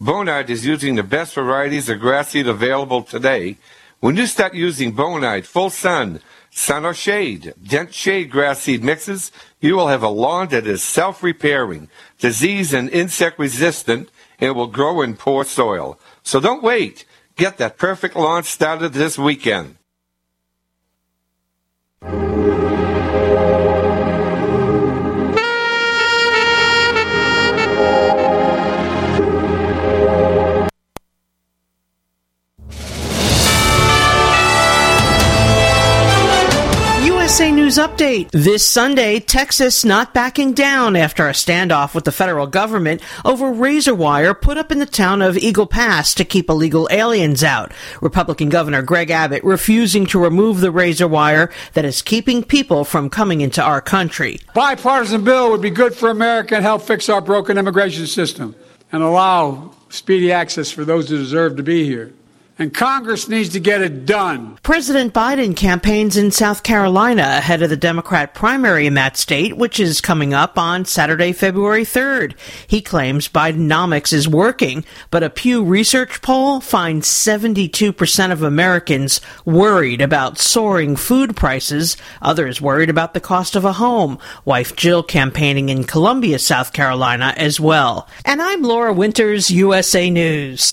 Bonide 0.00 0.50
is 0.50 0.64
using 0.64 0.94
the 0.94 1.02
best 1.02 1.34
varieties 1.34 1.88
of 1.88 1.98
grass 1.98 2.28
seed 2.28 2.46
available 2.46 3.02
today. 3.02 3.56
When 3.98 4.16
you 4.16 4.26
start 4.26 4.54
using 4.54 4.94
Bonide 4.94 5.44
full 5.44 5.70
sun, 5.70 6.20
sun 6.50 6.84
or 6.84 6.94
shade, 6.94 7.54
dense 7.60 7.92
shade 7.92 8.30
grass 8.30 8.60
seed 8.60 8.84
mixes, 8.84 9.32
you 9.60 9.74
will 9.74 9.88
have 9.88 10.04
a 10.04 10.08
lawn 10.08 10.48
that 10.48 10.68
is 10.68 10.84
self-repairing, 10.84 11.88
disease 12.18 12.72
and 12.72 12.88
insect 12.90 13.40
resistant, 13.40 14.08
and 14.38 14.54
will 14.54 14.68
grow 14.68 15.02
in 15.02 15.16
poor 15.16 15.44
soil. 15.44 15.98
So 16.22 16.38
don't 16.38 16.62
wait. 16.62 17.06
Get 17.34 17.56
that 17.56 17.76
perfect 17.76 18.14
lawn 18.14 18.44
started 18.44 18.92
this 18.92 19.18
weekend. 19.18 19.78
News 37.74 37.88
Update. 37.88 38.30
This 38.30 38.64
Sunday, 38.64 39.18
Texas 39.18 39.84
not 39.84 40.14
backing 40.14 40.52
down 40.52 40.94
after 40.94 41.26
a 41.26 41.32
standoff 41.32 41.92
with 41.92 42.04
the 42.04 42.12
federal 42.12 42.46
government 42.46 43.02
over 43.24 43.50
razor 43.50 43.96
wire 43.96 44.32
put 44.32 44.56
up 44.56 44.70
in 44.70 44.78
the 44.78 44.86
town 44.86 45.20
of 45.20 45.36
Eagle 45.36 45.66
Pass 45.66 46.14
to 46.14 46.24
keep 46.24 46.48
illegal 46.48 46.86
aliens 46.92 47.42
out. 47.42 47.72
Republican 48.00 48.48
Governor 48.48 48.82
Greg 48.82 49.10
Abbott 49.10 49.42
refusing 49.42 50.06
to 50.06 50.20
remove 50.20 50.60
the 50.60 50.70
razor 50.70 51.08
wire 51.08 51.50
that 51.72 51.84
is 51.84 52.00
keeping 52.00 52.44
people 52.44 52.84
from 52.84 53.10
coming 53.10 53.40
into 53.40 53.60
our 53.60 53.80
country. 53.80 54.38
Bipartisan 54.54 55.24
bill 55.24 55.50
would 55.50 55.62
be 55.62 55.70
good 55.70 55.96
for 55.96 56.10
America 56.10 56.54
and 56.54 56.64
help 56.64 56.82
fix 56.82 57.08
our 57.08 57.20
broken 57.20 57.58
immigration 57.58 58.06
system 58.06 58.54
and 58.92 59.02
allow 59.02 59.72
speedy 59.88 60.30
access 60.30 60.70
for 60.70 60.84
those 60.84 61.08
who 61.08 61.16
deserve 61.16 61.56
to 61.56 61.64
be 61.64 61.84
here. 61.84 62.12
And 62.56 62.72
Congress 62.72 63.28
needs 63.28 63.48
to 63.50 63.60
get 63.60 63.82
it 63.82 64.06
done. 64.06 64.58
President 64.62 65.12
Biden 65.12 65.56
campaigns 65.56 66.16
in 66.16 66.30
South 66.30 66.62
Carolina 66.62 67.22
ahead 67.22 67.62
of 67.62 67.70
the 67.70 67.76
Democrat 67.76 68.32
primary 68.32 68.86
in 68.86 68.94
that 68.94 69.16
state, 69.16 69.56
which 69.56 69.80
is 69.80 70.00
coming 70.00 70.32
up 70.32 70.56
on 70.56 70.84
Saturday, 70.84 71.32
February 71.32 71.84
3rd. 71.84 72.38
He 72.68 72.80
claims 72.80 73.28
Bidenomics 73.28 74.12
is 74.12 74.28
working, 74.28 74.84
but 75.10 75.24
a 75.24 75.30
Pew 75.30 75.64
Research 75.64 76.22
poll 76.22 76.60
finds 76.60 77.08
72% 77.08 78.30
of 78.30 78.42
Americans 78.44 79.20
worried 79.44 80.00
about 80.00 80.38
soaring 80.38 80.94
food 80.94 81.34
prices, 81.34 81.96
others 82.22 82.60
worried 82.60 82.90
about 82.90 83.14
the 83.14 83.20
cost 83.20 83.56
of 83.56 83.64
a 83.64 83.72
home. 83.72 84.16
Wife 84.44 84.76
Jill 84.76 85.02
campaigning 85.02 85.70
in 85.70 85.82
Columbia, 85.82 86.38
South 86.38 86.72
Carolina 86.72 87.34
as 87.36 87.58
well. 87.58 88.08
And 88.24 88.40
I'm 88.40 88.62
Laura 88.62 88.92
Winters, 88.92 89.50
USA 89.50 90.08
News. 90.08 90.72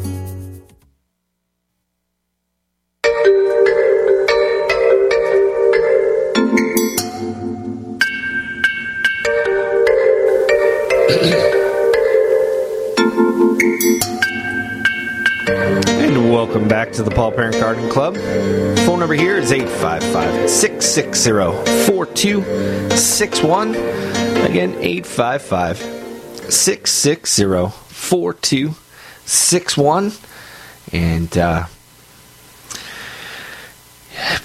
And 15.89 16.31
welcome 16.31 16.69
back 16.69 16.93
to 16.93 17.03
the 17.03 17.11
Paul 17.11 17.33
Parent 17.33 17.59
Garden 17.59 17.89
Club. 17.89 18.15
Phone 18.15 18.99
number 18.99 19.15
here 19.15 19.35
is 19.35 19.51
855 19.51 20.49
660 20.49 21.31
4261. 21.85 23.75
Again, 23.75 24.73
855 24.79 25.77
660 26.49 27.67
4261. 27.89 30.13
And, 30.93 31.37
uh, 31.37 31.65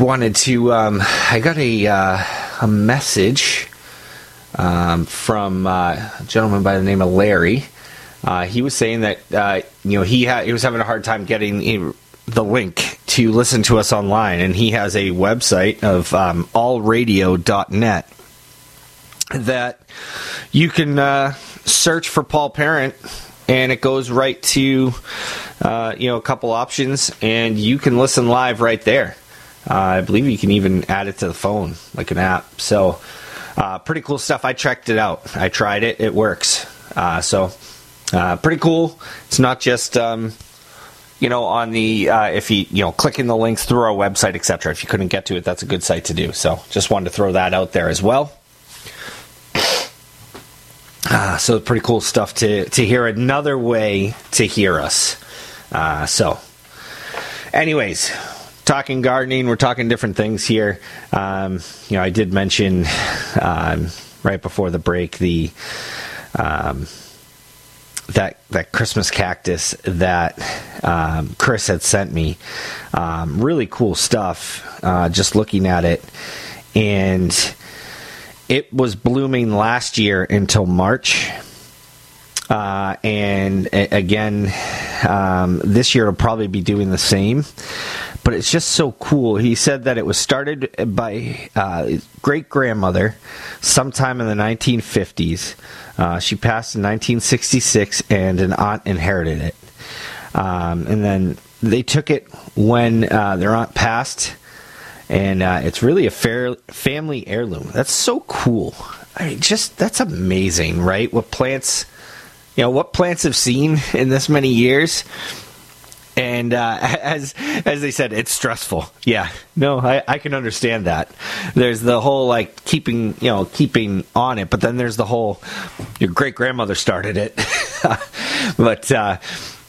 wanted 0.00 0.34
to, 0.34 0.72
um, 0.72 1.00
I 1.30 1.38
got 1.38 1.58
a, 1.58 1.86
uh, 1.86 2.24
a 2.60 2.66
message 2.66 3.65
um, 4.56 5.04
from 5.06 5.66
uh, 5.66 5.92
a 6.20 6.24
gentleman 6.26 6.62
by 6.62 6.76
the 6.78 6.82
name 6.84 7.02
of 7.02 7.08
Larry. 7.10 7.64
Uh, 8.24 8.44
he 8.44 8.62
was 8.62 8.74
saying 8.74 9.02
that 9.02 9.18
uh, 9.32 9.60
you 9.84 9.98
know 9.98 10.02
he 10.04 10.24
had 10.24 10.46
he 10.46 10.52
was 10.52 10.62
having 10.62 10.80
a 10.80 10.84
hard 10.84 11.04
time 11.04 11.24
getting 11.24 11.58
the- 11.58 11.94
the 12.28 12.42
link 12.42 12.98
to 13.06 13.30
listen 13.30 13.62
to 13.62 13.78
us 13.78 13.92
online, 13.92 14.40
and 14.40 14.56
he 14.56 14.72
has 14.72 14.96
a 14.96 15.10
website 15.10 15.84
of 15.84 16.12
um, 16.12 16.44
allradio.net 16.54 18.08
that 19.30 19.80
you 20.52 20.68
can 20.68 20.98
uh, 20.98 21.32
search 21.64 22.08
for 22.08 22.24
Paul 22.24 22.50
Parent, 22.50 22.94
and 23.48 23.70
it 23.70 23.80
goes 23.80 24.10
right 24.10 24.42
to 24.42 24.92
uh, 25.62 25.94
you 25.96 26.08
know 26.08 26.16
a 26.16 26.22
couple 26.22 26.50
options, 26.50 27.12
and 27.22 27.56
you 27.58 27.78
can 27.78 27.96
listen 27.98 28.28
live 28.28 28.60
right 28.60 28.82
there. 28.82 29.16
Uh, 29.68 29.74
I 29.74 30.00
believe 30.00 30.28
you 30.28 30.38
can 30.38 30.50
even 30.52 30.84
add 30.90 31.06
it 31.08 31.18
to 31.18 31.28
the 31.28 31.34
phone 31.34 31.74
like 31.94 32.10
an 32.10 32.18
app. 32.18 32.60
So 32.60 33.00
uh, 33.56 33.78
pretty 33.78 34.02
cool 34.02 34.18
stuff. 34.18 34.44
I 34.44 34.52
checked 34.52 34.88
it 34.88 34.98
out. 34.98 35.36
I 35.36 35.48
tried 35.48 35.82
it. 35.82 36.00
It 36.00 36.14
works. 36.14 36.66
Uh, 36.94 37.20
so 37.20 37.52
uh, 38.12 38.36
pretty 38.36 38.60
cool. 38.60 38.98
It's 39.26 39.38
not 39.38 39.60
just 39.60 39.96
um, 39.96 40.32
you 41.20 41.28
know 41.28 41.44
on 41.44 41.70
the 41.70 42.10
uh, 42.10 42.26
if 42.30 42.50
you 42.50 42.66
you 42.70 42.82
know 42.82 42.92
clicking 42.92 43.26
the 43.26 43.36
links 43.36 43.64
through 43.64 43.80
our 43.80 43.94
website, 43.94 44.34
etc. 44.34 44.72
If 44.72 44.82
you 44.82 44.88
couldn't 44.88 45.08
get 45.08 45.26
to 45.26 45.36
it, 45.36 45.44
that's 45.44 45.62
a 45.62 45.66
good 45.66 45.82
site 45.82 46.06
to 46.06 46.14
do. 46.14 46.32
So 46.32 46.60
just 46.70 46.90
wanted 46.90 47.06
to 47.06 47.10
throw 47.10 47.32
that 47.32 47.54
out 47.54 47.72
there 47.72 47.88
as 47.88 48.02
well. 48.02 48.32
Uh, 51.08 51.36
so 51.36 51.60
pretty 51.60 51.84
cool 51.84 52.00
stuff 52.00 52.34
to 52.34 52.68
to 52.70 52.84
hear 52.84 53.06
another 53.06 53.56
way 53.56 54.14
to 54.32 54.44
hear 54.46 54.80
us. 54.80 55.16
Uh, 55.72 56.06
so, 56.06 56.38
anyways, 57.52 58.10
talking 58.66 59.00
gardening, 59.00 59.46
we're 59.46 59.56
talking 59.56 59.88
different 59.88 60.16
things 60.16 60.44
here. 60.44 60.80
Um, 61.12 61.60
you 61.88 61.96
know, 61.96 62.02
I 62.02 62.10
did 62.10 62.32
mention 62.32 62.84
um, 63.40 63.86
right 64.22 64.42
before 64.42 64.70
the 64.70 64.78
break 64.78 65.16
the 65.18 65.50
um, 66.38 66.86
that 68.08 68.40
that 68.50 68.72
Christmas 68.72 69.10
cactus 69.10 69.70
that 69.84 70.38
um, 70.84 71.34
Chris 71.38 71.68
had 71.68 71.82
sent 71.82 72.12
me. 72.12 72.36
Um, 72.92 73.40
really 73.40 73.66
cool 73.66 73.94
stuff. 73.94 74.84
Uh, 74.84 75.08
just 75.08 75.34
looking 75.34 75.66
at 75.66 75.84
it, 75.84 76.04
and 76.74 77.54
it 78.48 78.72
was 78.72 78.96
blooming 78.96 79.52
last 79.52 79.96
year 79.96 80.24
until 80.24 80.66
March. 80.66 81.30
Uh, 82.48 82.94
and 83.02 83.68
again, 83.72 84.52
um, 85.08 85.60
this 85.64 85.96
year 85.96 86.04
it'll 86.04 86.14
probably 86.14 86.46
be 86.46 86.60
doing 86.60 86.90
the 86.90 86.98
same. 86.98 87.44
But 88.26 88.34
it's 88.34 88.50
just 88.50 88.70
so 88.70 88.90
cool. 88.90 89.36
He 89.36 89.54
said 89.54 89.84
that 89.84 89.98
it 89.98 90.04
was 90.04 90.18
started 90.18 90.74
by 90.96 91.48
uh, 91.54 91.98
great 92.22 92.48
grandmother 92.48 93.14
sometime 93.60 94.20
in 94.20 94.26
the 94.26 94.34
1950s. 94.34 95.54
Uh, 95.96 96.18
she 96.18 96.34
passed 96.34 96.74
in 96.74 96.82
1966, 96.82 98.02
and 98.10 98.40
an 98.40 98.52
aunt 98.52 98.84
inherited 98.84 99.40
it. 99.42 99.54
Um, 100.34 100.88
and 100.88 101.04
then 101.04 101.38
they 101.62 101.84
took 101.84 102.10
it 102.10 102.28
when 102.56 103.10
uh, 103.12 103.36
their 103.36 103.54
aunt 103.54 103.76
passed, 103.76 104.34
and 105.08 105.40
uh, 105.40 105.60
it's 105.62 105.84
really 105.84 106.06
a 106.06 106.10
fair 106.10 106.56
family 106.66 107.28
heirloom. 107.28 107.70
That's 107.72 107.92
so 107.92 108.18
cool. 108.26 108.74
I 109.16 109.28
mean, 109.28 109.38
just 109.38 109.78
that's 109.78 110.00
amazing, 110.00 110.82
right? 110.82 111.12
What 111.12 111.30
plants, 111.30 111.86
you 112.56 112.64
know, 112.64 112.70
what 112.70 112.92
plants 112.92 113.22
have 113.22 113.36
seen 113.36 113.78
in 113.94 114.08
this 114.08 114.28
many 114.28 114.48
years. 114.48 115.04
And 116.16 116.54
uh, 116.54 116.78
as 116.82 117.34
as 117.64 117.80
they 117.80 117.90
said, 117.90 118.12
it's 118.12 118.32
stressful. 118.32 118.86
Yeah, 119.04 119.30
no, 119.54 119.78
I, 119.78 120.02
I 120.08 120.18
can 120.18 120.34
understand 120.34 120.86
that. 120.86 121.10
There's 121.54 121.80
the 121.80 122.00
whole 122.00 122.26
like 122.26 122.64
keeping 122.64 123.14
you 123.20 123.28
know 123.28 123.44
keeping 123.44 124.04
on 124.14 124.38
it, 124.38 124.50
but 124.50 124.60
then 124.60 124.76
there's 124.76 124.96
the 124.96 125.06
whole 125.06 125.42
your 126.00 126.10
great 126.10 126.34
grandmother 126.34 126.74
started 126.74 127.16
it. 127.16 127.36
but 128.56 128.90
uh, 128.90 129.18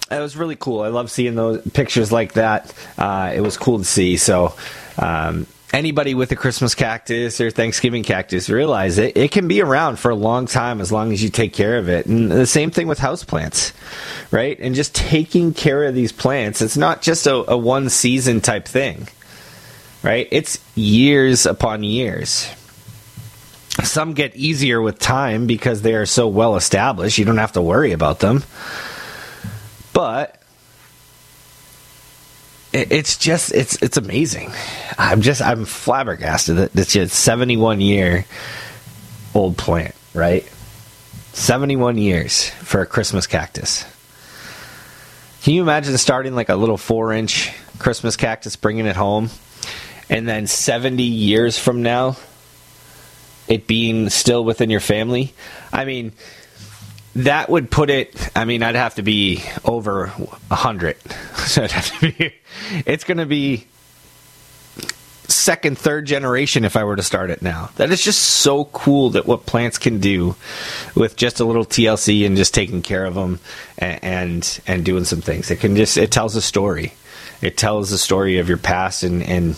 it 0.10 0.20
was 0.20 0.38
really 0.38 0.56
cool. 0.56 0.82
I 0.82 0.88
love 0.88 1.12
seeing 1.12 1.36
those 1.36 1.62
pictures 1.72 2.12
like 2.12 2.34
that. 2.34 2.74
Uh, 2.98 3.32
it 3.36 3.42
was 3.42 3.58
cool 3.58 3.80
to 3.80 3.86
see. 3.86 4.18
So 4.18 4.56
um, 4.98 5.48
anybody 5.74 6.14
with 6.14 6.32
a 6.32 6.36
Christmas 6.36 6.76
cactus 6.76 7.42
or 7.42 7.52
Thanksgiving 7.52 8.04
cactus 8.04 8.50
realize 8.50 8.98
it, 8.98 9.18
it 9.18 9.32
can 9.32 9.48
be 9.48 9.62
around 9.62 9.98
for 10.00 10.12
a 10.12 10.16
long 10.16 10.46
time 10.46 10.82
as 10.82 10.92
long 10.92 11.12
as 11.12 11.22
you 11.22 11.30
take 11.30 11.54
care 11.54 11.78
of 11.78 11.90
it. 11.90 12.06
And 12.06 12.32
the 12.32 12.48
same 12.48 12.72
thing 12.72 12.88
with 12.88 13.00
houseplants, 13.00 13.74
right? 14.32 14.58
And 14.60 14.76
just 14.76 14.96
taking 14.96 15.54
care 15.54 15.84
of 15.84 15.96
these 15.96 16.12
plants, 16.12 16.62
it's 16.62 16.78
not 16.78 17.02
just 17.02 17.28
a, 17.28 17.52
a 17.52 17.58
one 17.58 17.90
season 17.90 18.42
type 18.42 18.68
thing, 18.68 19.08
right? 20.04 20.28
It's 20.32 20.60
years 20.76 21.46
upon 21.46 21.84
years. 21.84 22.50
Some 23.84 24.14
get 24.14 24.36
easier 24.36 24.82
with 24.82 24.98
time 24.98 25.46
because 25.46 25.84
they 25.84 25.94
are 25.94 26.08
so 26.08 26.28
well 26.28 26.56
established, 26.56 27.18
you 27.18 27.26
don't 27.26 27.38
have 27.38 27.52
to 27.54 27.62
worry 27.62 27.92
about 27.92 28.20
them. 28.20 28.44
But 29.94 30.42
it's 32.78 33.18
just 33.18 33.54
it's 33.54 33.82
it's 33.82 33.98
amazing. 33.98 34.52
I'm 34.98 35.22
just 35.22 35.42
I'm 35.42 35.66
flabbergasted 35.66 36.58
that 36.58 36.76
it's 36.76 36.94
just 36.94 37.16
71 37.16 37.82
year 37.82 38.26
old 39.34 39.58
plant, 39.58 39.96
right? 40.14 40.50
71 41.34 41.98
years 41.98 42.50
for 42.50 42.82
a 42.82 42.86
Christmas 42.86 43.28
cactus. 43.28 43.86
Can 45.44 45.54
you 45.54 45.62
imagine 45.62 45.98
starting 45.98 46.36
like 46.36 46.50
a 46.50 46.56
little 46.56 46.78
four 46.78 47.14
inch 47.14 47.52
Christmas 47.80 48.16
cactus, 48.16 48.56
bringing 48.56 48.86
it 48.86 48.96
home, 48.96 49.30
and 50.10 50.28
then 50.28 50.48
70 50.48 51.04
years 51.04 51.58
from 51.58 51.84
now, 51.84 52.18
it 53.48 53.68
being 53.68 54.10
still 54.10 54.44
within 54.44 54.70
your 54.70 54.80
family? 54.80 55.34
I 55.72 55.86
mean, 55.86 56.12
that 57.18 57.50
would 57.50 57.72
put 57.72 57.90
it. 57.90 58.30
I 58.36 58.46
mean, 58.46 58.62
I'd 58.62 58.76
have 58.76 58.96
to 58.96 59.02
be 59.02 59.44
over 59.66 60.08
hundred. 60.52 60.98
So 61.48 61.64
I'd 61.64 61.72
have 61.72 62.00
to 62.00 62.12
be. 62.12 62.34
It's 62.86 63.06
going 63.06 63.20
to 63.20 63.26
be 63.26 63.68
second, 65.30 65.78
third 65.78 66.06
generation 66.06 66.66
if 66.66 66.76
I 66.76 66.84
were 66.84 66.98
to 66.98 67.04
start 67.04 67.30
it 67.30 67.42
now. 67.42 67.70
That 67.78 67.90
is 67.90 68.04
just 68.04 68.22
so 68.22 68.66
cool 68.66 69.12
that 69.12 69.26
what 69.26 69.46
plants 69.46 69.78
can 69.78 70.02
do 70.02 70.36
with 70.94 71.16
just 71.16 71.40
a 71.40 71.46
little 71.46 71.64
TLC 71.64 72.26
and 72.26 72.36
just 72.36 72.54
taking 72.54 72.82
care 72.82 73.06
of 73.06 73.16
them 73.16 73.40
and 73.78 74.04
and, 74.04 74.60
and 74.68 74.84
doing 74.84 75.06
some 75.06 75.22
things. 75.22 75.50
It 75.50 75.62
can 75.62 75.78
just 75.78 75.98
it 75.98 76.12
tells 76.12 76.36
a 76.36 76.42
story. 76.42 76.94
It 77.42 77.56
tells 77.56 77.92
the 77.92 77.98
story 77.98 78.40
of 78.40 78.50
your 78.50 78.58
past 78.58 79.04
and 79.04 79.24
and 79.24 79.56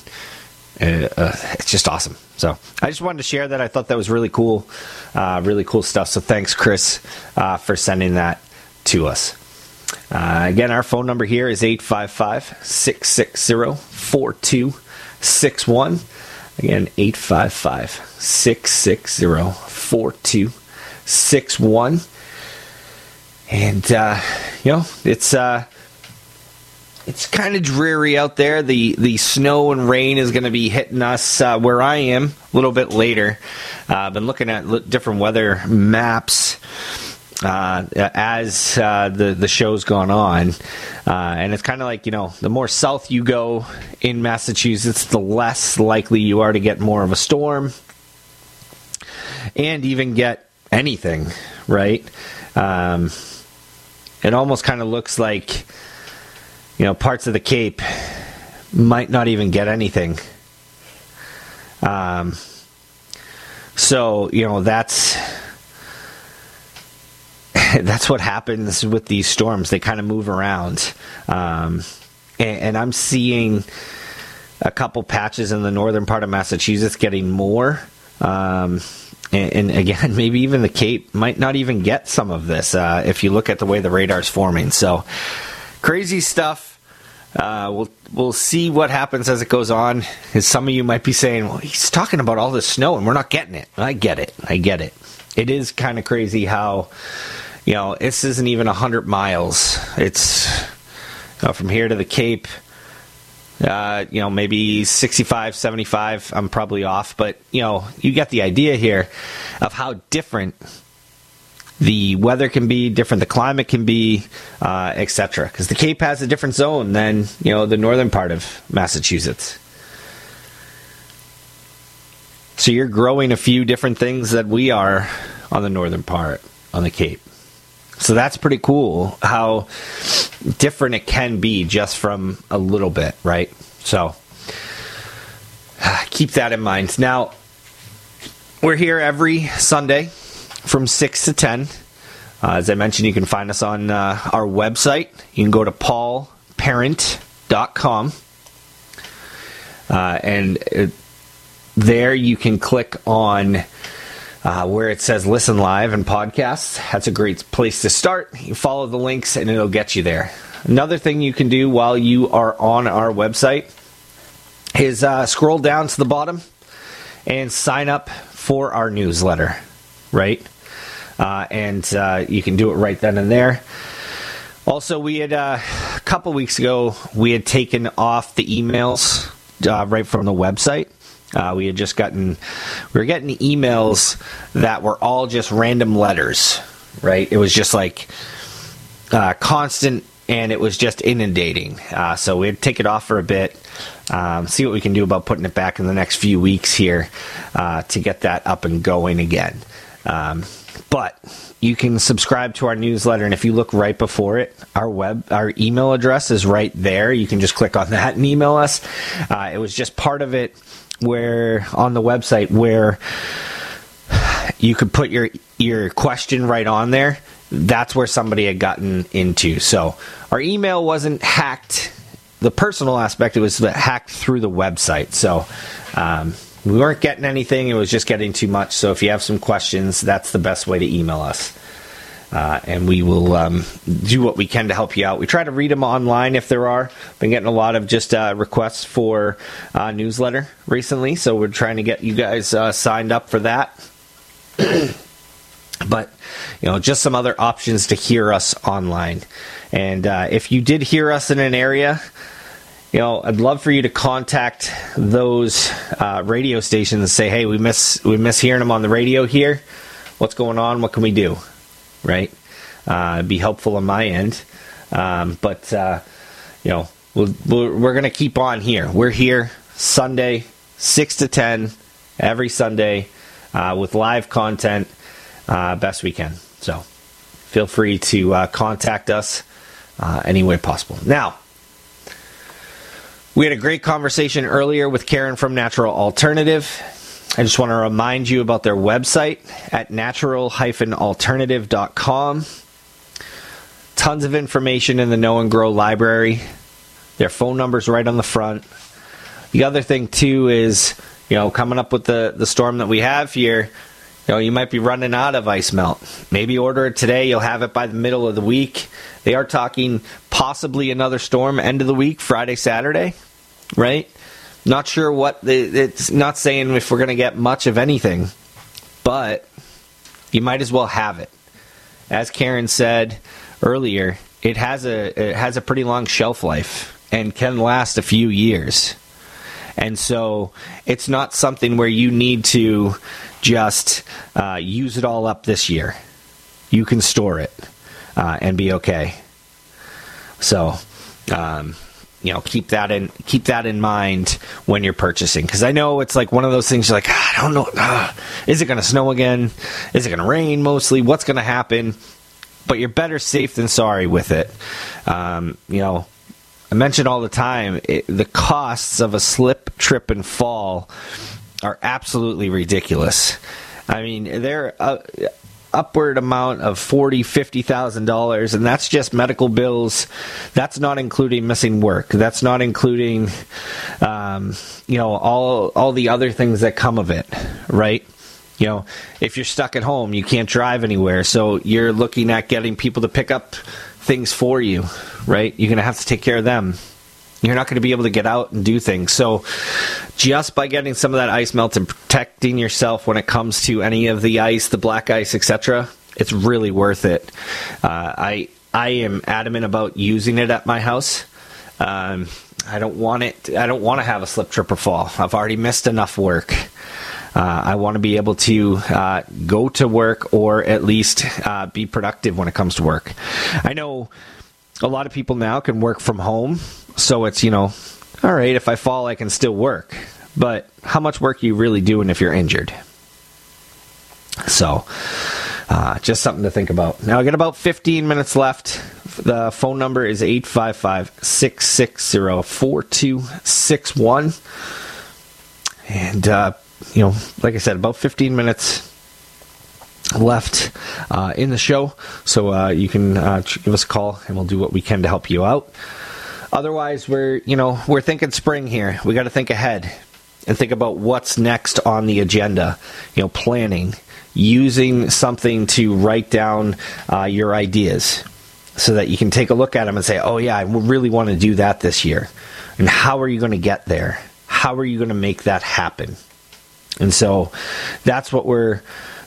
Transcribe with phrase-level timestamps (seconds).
[0.79, 2.17] uh, uh, it's just awesome.
[2.39, 3.59] So I just wanted to share that.
[3.59, 4.65] I thought that was really cool,
[5.13, 6.07] uh, really cool stuff.
[6.07, 7.01] So thanks, Chris,
[7.35, 8.39] uh, for sending that
[8.85, 9.35] to us.
[10.09, 15.99] Uh, again, our phone number here is 855 660 4261.
[16.59, 21.99] Again, 855 660 4261.
[23.51, 24.17] And, uh,
[24.63, 25.33] you know, it's
[27.09, 28.61] it's kind of dreary out there.
[28.61, 32.25] The the snow and rain is going to be hitting us uh, where I am
[32.25, 33.39] a little bit later.
[33.89, 36.59] Uh, I've been looking at different weather maps
[37.43, 40.49] uh, as uh, the the show's gone on,
[41.07, 43.65] uh, and it's kind of like you know the more south you go
[44.01, 47.73] in Massachusetts, the less likely you are to get more of a storm,
[49.55, 51.25] and even get anything.
[51.67, 52.07] Right?
[52.55, 53.09] Um,
[54.21, 55.65] it almost kind of looks like
[56.79, 57.81] you know, parts of the Cape
[58.73, 60.17] might not even get anything.
[61.83, 62.33] Um,
[63.75, 65.15] so you know that's
[67.53, 69.69] that's what happens with these storms.
[69.69, 70.93] They kind of move around,
[71.27, 71.83] um,
[72.39, 73.63] and, and, I'm seeing
[74.61, 77.81] a couple patches in the northern part of Massachusetts getting more.
[78.21, 78.81] Um,
[79.31, 83.03] and, and, again, maybe even the Cape might not even get some of this uh,
[83.05, 84.71] if you look at the way the radar's forming.
[84.71, 85.05] So
[85.81, 86.68] crazy stuff.
[87.35, 90.03] Uh, we'll we'll see what happens as it goes on.
[90.33, 93.05] As some of you might be saying, "Well, he's talking about all this snow and
[93.05, 94.33] we're not getting it." I get it.
[94.43, 94.93] I get it.
[95.35, 96.87] It is kind of crazy how
[97.65, 99.77] you know this isn't even hundred miles.
[99.97, 100.49] It's
[101.41, 102.47] you know, from here to the Cape.
[103.63, 106.31] Uh, you know, maybe 65, 75.
[106.33, 109.09] I'm probably off, but you know, you get the idea here
[109.61, 110.55] of how different
[111.79, 114.25] the weather can be different, the climate can be,
[114.61, 115.47] uh, etc.
[115.47, 119.57] Because the Cape has a different zone than you know the northern part of Massachusetts.
[122.57, 125.07] So you're growing a few different things that we are
[125.51, 126.41] on the northern part
[126.73, 127.21] on the Cape.
[127.99, 129.67] So that's pretty cool how
[130.57, 133.53] different it can be just from a little bit, right?
[133.79, 134.15] So
[136.09, 136.99] keep that in mind.
[136.99, 137.31] Now,
[138.61, 140.09] we're here every Sunday
[140.69, 141.67] from 6 to 10.
[142.41, 145.09] Uh, as I mentioned, you can find us on uh, our website.
[145.33, 148.13] You can go to paulparent.com.
[149.89, 150.91] Uh, and it,
[151.75, 153.63] there you can click on
[154.43, 156.79] uh, where it says listen live and podcasts.
[156.91, 158.29] That's a great place to start.
[158.39, 160.31] You follow the links and it'll get you there.
[160.63, 163.69] Another thing you can do while you are on our website
[164.79, 166.41] is uh, scroll down to the bottom
[167.25, 169.57] and sign up for our newsletter,
[170.11, 170.45] right?
[171.19, 173.61] Uh, and uh, you can do it right then and there.
[174.65, 175.59] Also, we had uh,
[175.95, 179.29] a couple weeks ago we had taken off the emails
[179.67, 180.87] uh, right from the website.
[181.35, 182.37] Uh, we had just gotten
[182.93, 184.21] we were getting emails
[184.53, 186.59] that were all just random letters,
[187.01, 187.31] right?
[187.31, 188.07] It was just like
[189.11, 191.79] uh, constant and it was just inundating.
[191.91, 193.55] Uh, so we had to take it off for a bit,
[194.11, 196.75] um, see what we can do about putting it back in the next few weeks
[196.75, 197.09] here
[197.55, 199.59] uh, to get that up and going again.
[200.05, 200.43] Um,
[200.89, 201.17] but
[201.59, 205.31] you can subscribe to our newsletter, and if you look right before it, our web,
[205.31, 207.11] our email address is right there.
[207.11, 208.81] You can just click on that and email us.
[209.29, 210.57] Uh, it was just part of it
[210.99, 212.99] where on the website where
[214.57, 217.19] you could put your your question right on there.
[217.51, 219.59] That's where somebody had gotten into.
[219.59, 219.95] So
[220.31, 221.93] our email wasn't hacked
[222.39, 225.13] the personal aspect, it was hacked through the website.
[225.13, 225.45] So
[225.95, 226.33] um,
[226.65, 228.73] we weren't getting anything; it was just getting too much.
[228.73, 231.57] So if you have some questions, that's the best way to email us.
[232.31, 233.65] Uh, and we will um,
[234.03, 235.19] do what we can to help you out.
[235.19, 236.91] We try to read them online if there are.
[237.17, 239.37] Been getting a lot of just uh, requests for
[239.73, 243.73] uh, newsletter recently, so we're trying to get you guys uh, signed up for that.
[245.89, 246.11] but
[246.61, 249.21] you know, just some other options to hear us online.
[249.71, 252.01] And uh, if you did hear us in an area,
[252.91, 257.45] you know, I'd love for you to contact those uh, radio stations and say, "Hey,
[257.45, 259.61] we miss we miss hearing them on the radio here.
[260.17, 260.81] What's going on?
[260.81, 261.37] What can we do?"
[262.03, 262.31] right?
[262.87, 264.41] Uh, be helpful on my end.
[264.91, 265.99] Um, but, uh,
[266.63, 268.89] you know, we'll, we're, we're going to keep on here.
[268.91, 270.45] We're here Sunday,
[270.77, 271.71] 6 to 10,
[272.19, 273.07] every Sunday,
[273.53, 274.87] uh, with live content
[275.47, 276.33] uh, best we can.
[276.61, 279.43] So feel free to uh, contact us
[280.25, 280.97] any way possible.
[281.05, 281.37] Now,
[283.35, 286.65] we had a great conversation earlier with Karen from Natural Alternative.
[287.37, 289.37] I just want to remind you about their website
[289.71, 292.45] at natural-alternative.com.
[293.95, 296.41] Tons of information in the Know and Grow library.
[297.17, 298.63] Their phone number's right on the front.
[299.51, 300.99] The other thing too is,
[301.29, 303.69] you know, coming up with the, the storm that we have here,
[304.29, 305.99] you know, you might be running out of ice melt.
[306.29, 308.87] Maybe order it today, you'll have it by the middle of the week.
[309.23, 313.15] They are talking possibly another storm end of the week, Friday, Saturday,
[313.75, 314.07] right?
[314.67, 318.27] Not sure what the, it's not saying if we're going to get much of anything,
[319.03, 319.49] but
[320.31, 321.31] you might as well have it.
[322.11, 323.17] As Karen said
[323.63, 328.03] earlier, it has a it has a pretty long shelf life and can last a
[328.03, 328.93] few years.
[329.75, 330.51] And so
[330.85, 332.95] it's not something where you need to
[333.41, 334.03] just
[334.35, 335.95] uh, use it all up this year.
[336.69, 337.53] You can store it
[338.15, 339.15] uh, and be okay.
[340.39, 340.75] So,
[341.33, 341.75] um,
[342.21, 344.31] you know keep that in keep that in mind
[344.65, 345.45] when you're purchasing.
[345.45, 347.67] Because I know it's like one of those things you're like ah, I don't know
[347.75, 348.15] ah,
[348.47, 349.51] is it going to snow again?
[349.93, 351.01] Is it going to rain mostly?
[351.01, 351.95] What's going to happen?
[352.67, 354.51] But you're better safe than sorry with it.
[355.07, 356.05] Um, you know
[356.71, 360.89] I mention all the time it, the costs of a slip trip and fall
[361.61, 363.37] are absolutely ridiculous
[363.87, 364.99] I mean they're uh,
[365.73, 370.07] upward amount of forty, fifty thousand dollars, and that's just medical bills.
[370.53, 372.09] That's not including missing work.
[372.09, 373.29] That's not including,
[374.01, 374.55] um,
[374.87, 377.27] you know, all all the other things that come of it,
[377.67, 378.05] right?
[378.57, 378.85] You know,
[379.21, 383.01] if you're stuck at home, you can't drive anywhere, so you're looking at getting people
[383.03, 384.83] to pick up things for you,
[385.25, 385.53] right?
[385.57, 386.75] You're gonna have to take care of them.
[387.41, 389.11] You're not going to be able to get out and do things.
[389.11, 389.45] So,
[390.17, 393.81] just by getting some of that ice melt and protecting yourself when it comes to
[393.81, 397.31] any of the ice, the black ice, etc., it's really worth it.
[397.81, 401.23] Uh, I I am adamant about using it at my house.
[401.79, 402.27] Um,
[402.67, 403.49] I don't want it.
[403.55, 405.09] I don't want to have a slip, trip, or fall.
[405.17, 406.53] I've already missed enough work.
[407.35, 411.67] Uh, I want to be able to uh, go to work or at least uh,
[411.67, 413.13] be productive when it comes to work.
[413.63, 414.09] I know
[414.81, 416.59] a lot of people now can work from home
[416.95, 417.71] so it's, you know,
[418.23, 419.95] all right, if I fall, I can still work.
[420.35, 422.73] But how much work are you really doing if you're injured?
[424.47, 424.85] So,
[425.69, 427.05] uh, just something to think about.
[427.05, 428.81] Now, I got about 15 minutes left.
[429.23, 434.33] The phone number is 855 660 4261.
[435.89, 436.53] And, uh,
[436.93, 438.85] you know, like I said, about 15 minutes
[440.17, 440.71] left
[441.11, 441.93] uh, in the show.
[442.25, 445.01] So uh, you can uh, give us a call and we'll do what we can
[445.03, 445.71] to help you out.
[446.51, 448.99] Otherwise, we're you know we're thinking spring here.
[449.05, 449.91] We got to think ahead
[450.47, 452.79] and think about what's next on the agenda.
[453.15, 453.93] You know, planning,
[454.33, 456.75] using something to write down
[457.11, 458.23] uh, your ideas,
[458.75, 461.11] so that you can take a look at them and say, "Oh yeah, I really
[461.11, 462.29] want to do that this year."
[462.79, 464.19] And how are you going to get there?
[464.47, 466.15] How are you going to make that happen?
[466.99, 467.51] And so,
[468.03, 468.81] that's what we're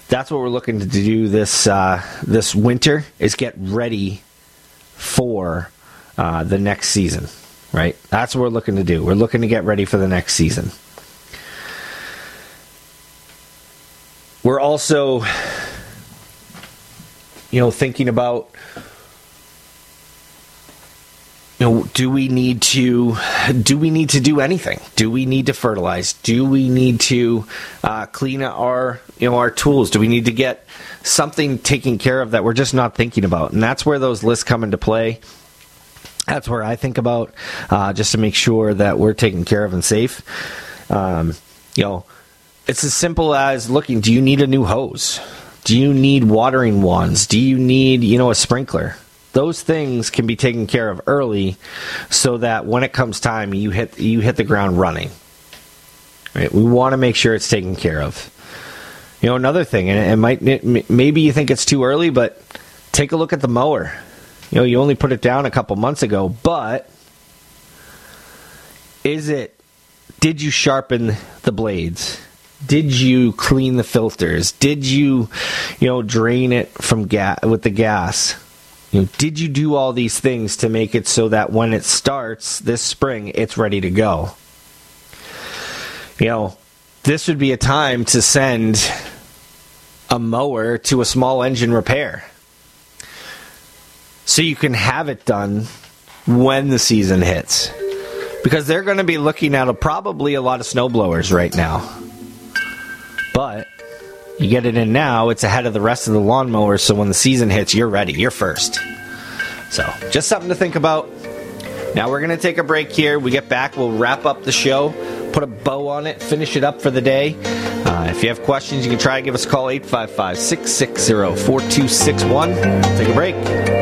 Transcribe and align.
that's 0.08 0.30
what 0.30 0.40
we're 0.40 0.48
looking 0.48 0.80
to 0.80 0.86
do 0.86 1.28
this 1.28 1.68
uh, 1.68 2.02
this 2.26 2.52
winter 2.52 3.04
is 3.20 3.36
get 3.36 3.54
ready 3.56 4.22
for 4.96 5.70
uh, 6.18 6.44
the 6.44 6.58
next 6.58 6.90
season, 6.90 7.28
right? 7.72 7.96
That's 8.10 8.34
what 8.34 8.42
we're 8.42 8.48
looking 8.48 8.76
to 8.76 8.84
do. 8.84 9.04
We're 9.04 9.14
looking 9.14 9.40
to 9.40 9.46
get 9.46 9.64
ready 9.64 9.84
for 9.84 9.96
the 9.96 10.08
next 10.08 10.34
season. 10.34 10.70
We're 14.42 14.60
also, 14.60 15.22
you 17.50 17.60
know, 17.60 17.70
thinking 17.70 18.08
about, 18.08 18.50
you 21.60 21.66
know, 21.70 21.84
do 21.94 22.10
we 22.10 22.26
need 22.26 22.60
to, 22.62 23.16
do 23.62 23.78
we 23.78 23.90
need 23.90 24.10
to 24.10 24.20
do 24.20 24.40
anything? 24.40 24.80
Do 24.96 25.12
we 25.12 25.26
need 25.26 25.46
to 25.46 25.52
fertilize? 25.52 26.14
Do 26.14 26.44
we 26.44 26.68
need 26.68 26.98
to 27.02 27.46
uh, 27.84 28.06
clean 28.06 28.42
our, 28.42 29.00
you 29.18 29.30
know, 29.30 29.38
our 29.38 29.50
tools? 29.50 29.90
Do 29.90 30.00
we 30.00 30.08
need 30.08 30.24
to 30.24 30.32
get 30.32 30.66
something 31.04 31.58
taken 31.58 31.98
care 31.98 32.20
of 32.20 32.32
that 32.32 32.42
we're 32.42 32.52
just 32.52 32.74
not 32.74 32.96
thinking 32.96 33.24
about? 33.24 33.52
And 33.52 33.62
that's 33.62 33.86
where 33.86 34.00
those 34.00 34.24
lists 34.24 34.42
come 34.42 34.64
into 34.64 34.76
play 34.76 35.20
that's 36.32 36.48
where 36.48 36.62
I 36.62 36.76
think 36.76 36.96
about 36.96 37.34
uh, 37.68 37.92
just 37.92 38.12
to 38.12 38.18
make 38.18 38.34
sure 38.34 38.72
that 38.72 38.98
we're 38.98 39.12
taken 39.12 39.44
care 39.44 39.64
of 39.64 39.74
and 39.74 39.84
safe. 39.84 40.22
Um, 40.90 41.34
you 41.74 41.84
know, 41.84 42.04
it's 42.66 42.84
as 42.84 42.94
simple 42.94 43.34
as 43.34 43.68
looking. 43.68 44.00
Do 44.00 44.12
you 44.12 44.22
need 44.22 44.40
a 44.40 44.46
new 44.46 44.64
hose? 44.64 45.20
Do 45.64 45.78
you 45.78 45.92
need 45.92 46.24
watering 46.24 46.80
wands? 46.80 47.26
Do 47.26 47.38
you 47.38 47.58
need 47.58 48.02
you 48.02 48.18
know 48.18 48.30
a 48.30 48.34
sprinkler? 48.34 48.96
those 49.32 49.62
things 49.62 50.10
can 50.10 50.26
be 50.26 50.36
taken 50.36 50.66
care 50.66 50.90
of 50.90 51.00
early 51.06 51.56
so 52.10 52.36
that 52.36 52.66
when 52.66 52.82
it 52.82 52.92
comes 52.92 53.18
time 53.18 53.54
you 53.54 53.70
hit 53.70 53.98
you 53.98 54.20
hit 54.20 54.36
the 54.36 54.44
ground 54.44 54.78
running 54.78 55.08
right 56.34 56.52
we 56.52 56.62
want 56.62 56.92
to 56.92 56.98
make 56.98 57.16
sure 57.16 57.34
it's 57.34 57.48
taken 57.48 57.74
care 57.74 58.02
of 58.02 58.28
you 59.22 59.30
know 59.30 59.34
another 59.34 59.64
thing 59.64 59.88
and 59.88 59.98
it 59.98 60.16
might 60.16 60.90
maybe 60.90 61.22
you 61.22 61.32
think 61.32 61.50
it's 61.50 61.64
too 61.64 61.82
early 61.82 62.10
but 62.10 62.42
take 62.92 63.12
a 63.12 63.16
look 63.16 63.32
at 63.32 63.40
the 63.40 63.48
mower 63.48 63.90
you 64.52 64.58
know 64.58 64.64
you 64.64 64.80
only 64.80 64.94
put 64.94 65.10
it 65.10 65.20
down 65.20 65.46
a 65.46 65.50
couple 65.50 65.74
months 65.74 66.04
ago 66.04 66.28
but 66.28 66.88
is 69.02 69.28
it 69.28 69.58
did 70.20 70.40
you 70.40 70.50
sharpen 70.50 71.16
the 71.42 71.50
blades 71.50 72.20
did 72.64 72.92
you 72.92 73.32
clean 73.32 73.76
the 73.76 73.84
filters 73.84 74.52
did 74.52 74.86
you 74.86 75.28
you 75.80 75.88
know 75.88 76.02
drain 76.02 76.52
it 76.52 76.68
from 76.68 77.06
gas 77.06 77.42
with 77.42 77.62
the 77.62 77.70
gas 77.70 78.36
you 78.92 79.00
know, 79.00 79.08
did 79.16 79.40
you 79.40 79.48
do 79.48 79.74
all 79.74 79.94
these 79.94 80.20
things 80.20 80.58
to 80.58 80.68
make 80.68 80.94
it 80.94 81.08
so 81.08 81.30
that 81.30 81.50
when 81.50 81.72
it 81.72 81.82
starts 81.82 82.58
this 82.58 82.82
spring, 82.82 83.28
it's 83.34 83.56
ready 83.56 83.80
to 83.80 83.90
go? 83.90 84.32
You 86.20 86.26
know, 86.26 86.56
this 87.02 87.26
would 87.26 87.38
be 87.38 87.52
a 87.52 87.56
time 87.56 88.04
to 88.06 88.20
send 88.20 88.86
a 90.10 90.18
mower 90.18 90.76
to 90.76 91.00
a 91.00 91.06
small 91.06 91.42
engine 91.42 91.72
repair. 91.72 92.30
So 94.24 94.42
you 94.42 94.56
can 94.56 94.74
have 94.74 95.08
it 95.08 95.24
done 95.24 95.66
when 96.26 96.68
the 96.68 96.78
season 96.78 97.22
hits. 97.22 97.70
Because 98.44 98.66
they're 98.66 98.82
going 98.82 98.98
to 98.98 99.04
be 99.04 99.18
looking 99.18 99.54
at 99.54 99.68
a, 99.68 99.74
probably 99.74 100.34
a 100.34 100.42
lot 100.42 100.60
of 100.60 100.66
snowblowers 100.66 101.32
right 101.32 101.54
now. 101.54 101.88
But 103.34 103.68
you 104.38 104.48
get 104.48 104.66
it 104.66 104.76
in 104.76 104.92
now, 104.92 105.28
it's 105.28 105.44
ahead 105.44 105.66
of 105.66 105.72
the 105.72 105.80
rest 105.80 106.08
of 106.08 106.14
the 106.14 106.20
lawnmowers, 106.20 106.80
so 106.80 106.94
when 106.94 107.08
the 107.08 107.14
season 107.14 107.50
hits, 107.50 107.74
you're 107.74 107.88
ready. 107.88 108.12
You're 108.12 108.30
first. 108.30 108.78
So, 109.70 109.90
just 110.10 110.28
something 110.28 110.48
to 110.48 110.54
think 110.54 110.74
about. 110.74 111.08
Now 111.94 112.10
we're 112.10 112.20
going 112.20 112.30
to 112.30 112.36
take 112.36 112.58
a 112.58 112.64
break 112.64 112.90
here. 112.90 113.18
We 113.18 113.30
get 113.30 113.48
back, 113.48 113.76
we'll 113.76 113.96
wrap 113.96 114.24
up 114.24 114.44
the 114.44 114.52
show, 114.52 114.90
put 115.32 115.42
a 115.42 115.46
bow 115.46 115.88
on 115.88 116.06
it, 116.06 116.22
finish 116.22 116.56
it 116.56 116.64
up 116.64 116.80
for 116.80 116.90
the 116.90 117.02
day. 117.02 117.36
Uh, 117.84 118.06
if 118.08 118.22
you 118.22 118.28
have 118.28 118.42
questions, 118.42 118.84
you 118.84 118.90
can 118.90 118.98
try 118.98 119.20
to 119.20 119.24
give 119.24 119.34
us 119.34 119.44
a 119.44 119.48
call 119.48 119.68
855 119.68 120.38
660 120.38 121.44
4261. 121.46 122.54
Take 122.96 123.08
a 123.08 123.14
break. 123.14 123.81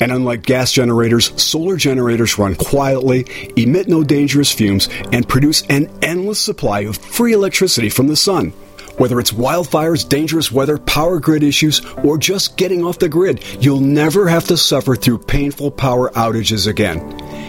And 0.00 0.12
unlike 0.12 0.42
gas 0.42 0.72
generators, 0.72 1.32
solar 1.42 1.76
generators 1.76 2.38
run 2.38 2.54
quietly, 2.54 3.26
emit 3.56 3.88
no 3.88 4.04
dangerous 4.04 4.52
fumes, 4.52 4.88
and 5.12 5.28
produce 5.28 5.62
an 5.68 5.90
endless 6.02 6.38
supply 6.38 6.80
of 6.80 6.96
free 6.96 7.32
electricity 7.32 7.88
from 7.88 8.08
the 8.08 8.16
sun. 8.16 8.52
Whether 8.98 9.20
it's 9.20 9.32
wildfires, 9.32 10.08
dangerous 10.08 10.50
weather, 10.50 10.78
power 10.78 11.20
grid 11.20 11.42
issues, 11.42 11.84
or 12.02 12.16
just 12.16 12.56
getting 12.56 12.84
off 12.84 12.98
the 12.98 13.08
grid, 13.08 13.42
you'll 13.60 13.80
never 13.80 14.26
have 14.26 14.46
to 14.46 14.56
suffer 14.56 14.96
through 14.96 15.18
painful 15.18 15.70
power 15.70 16.10
outages 16.10 16.66
again. 16.66 17.00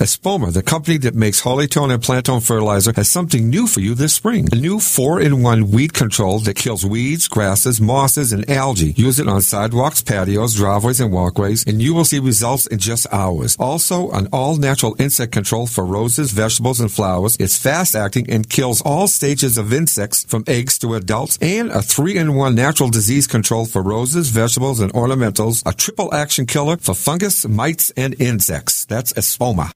Espoma, 0.00 0.50
the 0.50 0.62
company 0.62 0.96
that 0.96 1.14
makes 1.14 1.40
Holly-tone 1.40 1.90
and 1.90 2.02
Plant-tone 2.02 2.40
fertilizer, 2.40 2.90
has 2.96 3.06
something 3.06 3.50
new 3.50 3.66
for 3.66 3.80
you 3.80 3.94
this 3.94 4.14
spring. 4.14 4.48
A 4.50 4.56
new 4.56 4.78
4-in-1 4.78 5.64
weed 5.64 5.92
control 5.92 6.38
that 6.40 6.56
kills 6.56 6.86
weeds, 6.86 7.28
grasses, 7.28 7.82
mosses, 7.82 8.32
and 8.32 8.48
algae. 8.48 8.94
Use 8.96 9.18
it 9.18 9.28
on 9.28 9.42
sidewalks, 9.42 10.00
patios, 10.00 10.54
driveways, 10.54 11.00
and 11.00 11.12
walkways, 11.12 11.66
and 11.66 11.82
you 11.82 11.92
will 11.92 12.06
see 12.06 12.18
results 12.18 12.66
in 12.68 12.78
just 12.78 13.06
hours. 13.12 13.58
Also, 13.60 14.10
an 14.12 14.26
all-natural 14.32 14.96
insect 14.98 15.32
control 15.32 15.66
for 15.66 15.84
roses, 15.84 16.32
vegetables, 16.32 16.80
and 16.80 16.90
flowers. 16.90 17.36
It's 17.38 17.58
fast-acting 17.58 18.30
and 18.30 18.48
kills 18.48 18.80
all 18.80 19.06
stages 19.06 19.58
of 19.58 19.70
insects 19.70 20.24
from 20.24 20.44
eggs 20.46 20.78
to 20.78 20.94
adults, 20.94 21.36
and 21.42 21.70
a 21.70 21.80
3-in-1 21.80 22.54
natural 22.54 22.88
disease 22.88 23.26
control 23.26 23.66
for 23.66 23.82
roses, 23.82 24.30
vegetables, 24.30 24.80
and 24.80 24.94
ornamentals. 24.94 25.62
A 25.66 25.74
triple 25.74 26.14
action 26.14 26.46
killer 26.46 26.78
for 26.78 26.94
fungus, 26.94 27.46
mites, 27.46 27.90
and 27.98 28.18
insects. 28.18 28.86
That's 28.86 29.12
Espoma. 29.12 29.72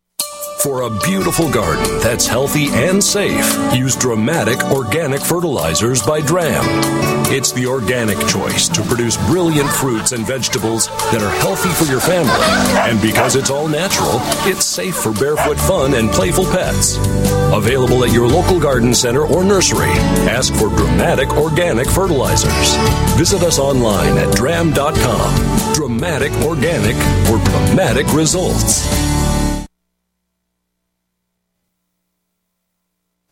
For 0.65 0.81
a 0.81 0.91
beautiful 1.05 1.51
garden 1.51 1.85
that's 2.01 2.27
healthy 2.27 2.69
and 2.71 3.05
safe, 3.05 3.55
use 3.75 3.95
Dramatic 3.95 4.65
Organic 4.73 5.21
Fertilizers 5.21 6.03
by 6.03 6.23
Dramm. 6.23 6.65
It's 7.31 7.53
the 7.53 7.67
organic 7.67 8.19
choice 8.27 8.67
to 8.71 8.81
produce 8.81 9.19
brilliant 9.27 9.69
fruits 9.69 10.13
and 10.13 10.27
vegetables 10.27 10.87
that 11.13 11.21
are 11.21 11.39
healthy 11.43 11.69
for 11.69 11.85
your 11.85 12.01
family. 12.01 12.33
And 12.81 12.99
because 13.03 13.37
it's 13.37 13.51
all 13.51 13.69
natural, 13.69 14.21
it's 14.49 14.65
safe 14.65 14.97
for 14.97 15.13
barefoot 15.13 15.59
fun 15.59 15.93
and 15.93 16.11
playful 16.11 16.47
pets. 16.47 16.97
Available 17.53 18.03
at 18.03 18.15
your 18.15 18.27
local 18.27 18.59
garden 18.59 18.95
center 18.95 19.27
or 19.27 19.45
nursery. 19.45 19.93
Ask 20.33 20.55
for 20.55 20.71
Dramatic 20.71 21.29
Organic 21.33 21.89
Fertilizers. 21.91 22.75
Visit 23.19 23.43
us 23.43 23.59
online 23.59 24.17
at 24.17 24.35
dramm.com. 24.35 25.75
Dramatic 25.75 26.33
Organic 26.43 26.97
for 27.27 27.37
dramatic 27.51 28.11
results. 28.15 29.04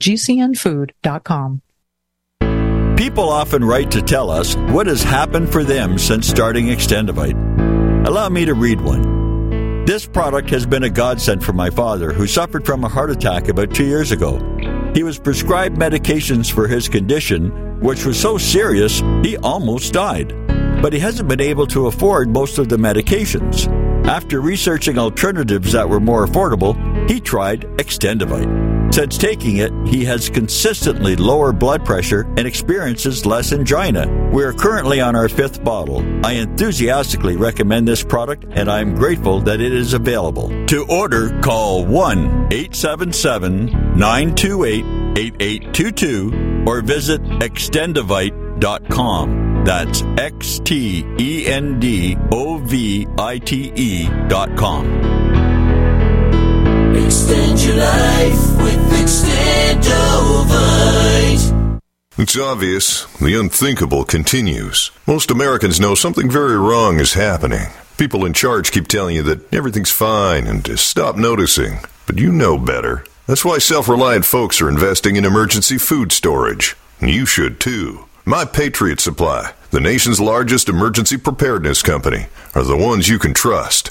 gcnfood.com. 0.00 1.62
People 2.96 3.28
often 3.28 3.62
write 3.62 3.90
to 3.90 4.00
tell 4.00 4.30
us 4.30 4.56
what 4.56 4.86
has 4.86 5.02
happened 5.02 5.52
for 5.52 5.62
them 5.64 5.98
since 5.98 6.26
starting 6.26 6.66
Extendovite. 6.66 7.36
Allow 8.06 8.30
me 8.30 8.46
to 8.46 8.54
read 8.54 8.80
one. 8.80 9.84
This 9.84 10.06
product 10.06 10.48
has 10.50 10.64
been 10.66 10.82
a 10.82 10.90
godsend 10.90 11.44
for 11.44 11.52
my 11.52 11.70
father, 11.70 12.12
who 12.12 12.26
suffered 12.26 12.64
from 12.64 12.84
a 12.84 12.88
heart 12.88 13.10
attack 13.10 13.48
about 13.48 13.74
two 13.74 13.84
years 13.84 14.12
ago. 14.12 14.38
He 14.94 15.02
was 15.02 15.18
prescribed 15.18 15.76
medications 15.76 16.50
for 16.50 16.66
his 16.66 16.88
condition, 16.88 17.80
which 17.80 18.04
was 18.06 18.18
so 18.18 18.38
serious 18.38 19.00
he 19.22 19.36
almost 19.36 19.92
died. 19.92 20.32
But 20.82 20.92
he 20.92 20.98
hasn't 20.98 21.28
been 21.28 21.40
able 21.40 21.66
to 21.68 21.86
afford 21.86 22.28
most 22.28 22.58
of 22.58 22.68
the 22.68 22.76
medications. 22.76 23.68
After 24.06 24.40
researching 24.40 24.98
alternatives 24.98 25.72
that 25.72 25.88
were 25.88 26.00
more 26.00 26.26
affordable, 26.26 26.76
he 27.10 27.20
tried 27.20 27.62
Extendovite. 27.78 28.66
Since 28.94 29.18
taking 29.18 29.56
it, 29.58 29.72
he 29.86 30.04
has 30.04 30.30
consistently 30.30 31.16
lower 31.16 31.52
blood 31.52 31.84
pressure 31.84 32.22
and 32.36 32.46
experiences 32.46 33.26
less 33.26 33.52
angina. 33.52 34.30
We 34.32 34.44
are 34.44 34.52
currently 34.52 35.00
on 35.00 35.16
our 35.16 35.28
fifth 35.28 35.62
bottle. 35.62 36.02
I 36.24 36.32
enthusiastically 36.34 37.36
recommend 37.36 37.86
this 37.86 38.02
product 38.02 38.46
and 38.50 38.70
I 38.70 38.80
am 38.80 38.94
grateful 38.94 39.40
that 39.42 39.60
it 39.60 39.72
is 39.72 39.92
available. 39.92 40.48
To 40.66 40.86
order, 40.88 41.38
call 41.40 41.84
1 41.84 42.48
877 42.52 43.98
928 43.98 44.84
8822 45.18 46.64
or 46.66 46.80
visit 46.80 47.22
extendovite.com. 47.22 49.45
That's 49.66 50.02
X 50.16 50.60
T 50.60 51.04
E 51.18 51.46
N 51.48 51.80
D 51.80 52.16
O 52.30 52.58
V 52.58 53.04
I 53.18 53.38
T 53.38 53.72
E 53.74 54.08
dot 54.28 54.56
com. 54.56 54.86
Extend 56.94 57.60
your 57.64 57.74
life 57.74 58.62
with 58.62 58.92
Extendovite. 58.92 61.80
It's 62.16 62.38
obvious. 62.38 63.06
The 63.16 63.34
unthinkable 63.34 64.04
continues. 64.04 64.92
Most 65.04 65.32
Americans 65.32 65.80
know 65.80 65.96
something 65.96 66.30
very 66.30 66.56
wrong 66.56 67.00
is 67.00 67.14
happening. 67.14 67.66
People 67.98 68.24
in 68.24 68.34
charge 68.34 68.70
keep 68.70 68.86
telling 68.86 69.16
you 69.16 69.24
that 69.24 69.52
everything's 69.52 69.90
fine 69.90 70.46
and 70.46 70.64
to 70.64 70.76
stop 70.76 71.16
noticing. 71.16 71.80
But 72.06 72.18
you 72.18 72.30
know 72.30 72.56
better. 72.56 73.04
That's 73.26 73.44
why 73.44 73.58
self 73.58 73.88
reliant 73.88 74.26
folks 74.26 74.60
are 74.60 74.68
investing 74.68 75.16
in 75.16 75.24
emergency 75.24 75.76
food 75.76 76.12
storage. 76.12 76.76
And 77.00 77.10
you 77.10 77.26
should 77.26 77.58
too. 77.58 78.06
My 78.28 78.44
Patriot 78.44 78.98
Supply, 78.98 79.52
the 79.70 79.80
nation's 79.80 80.20
largest 80.20 80.68
emergency 80.68 81.16
preparedness 81.16 81.82
company, 81.82 82.26
are 82.54 82.62
the 82.62 82.76
ones 82.76 83.08
you 83.08 83.18
can 83.18 83.34
trust. 83.34 83.90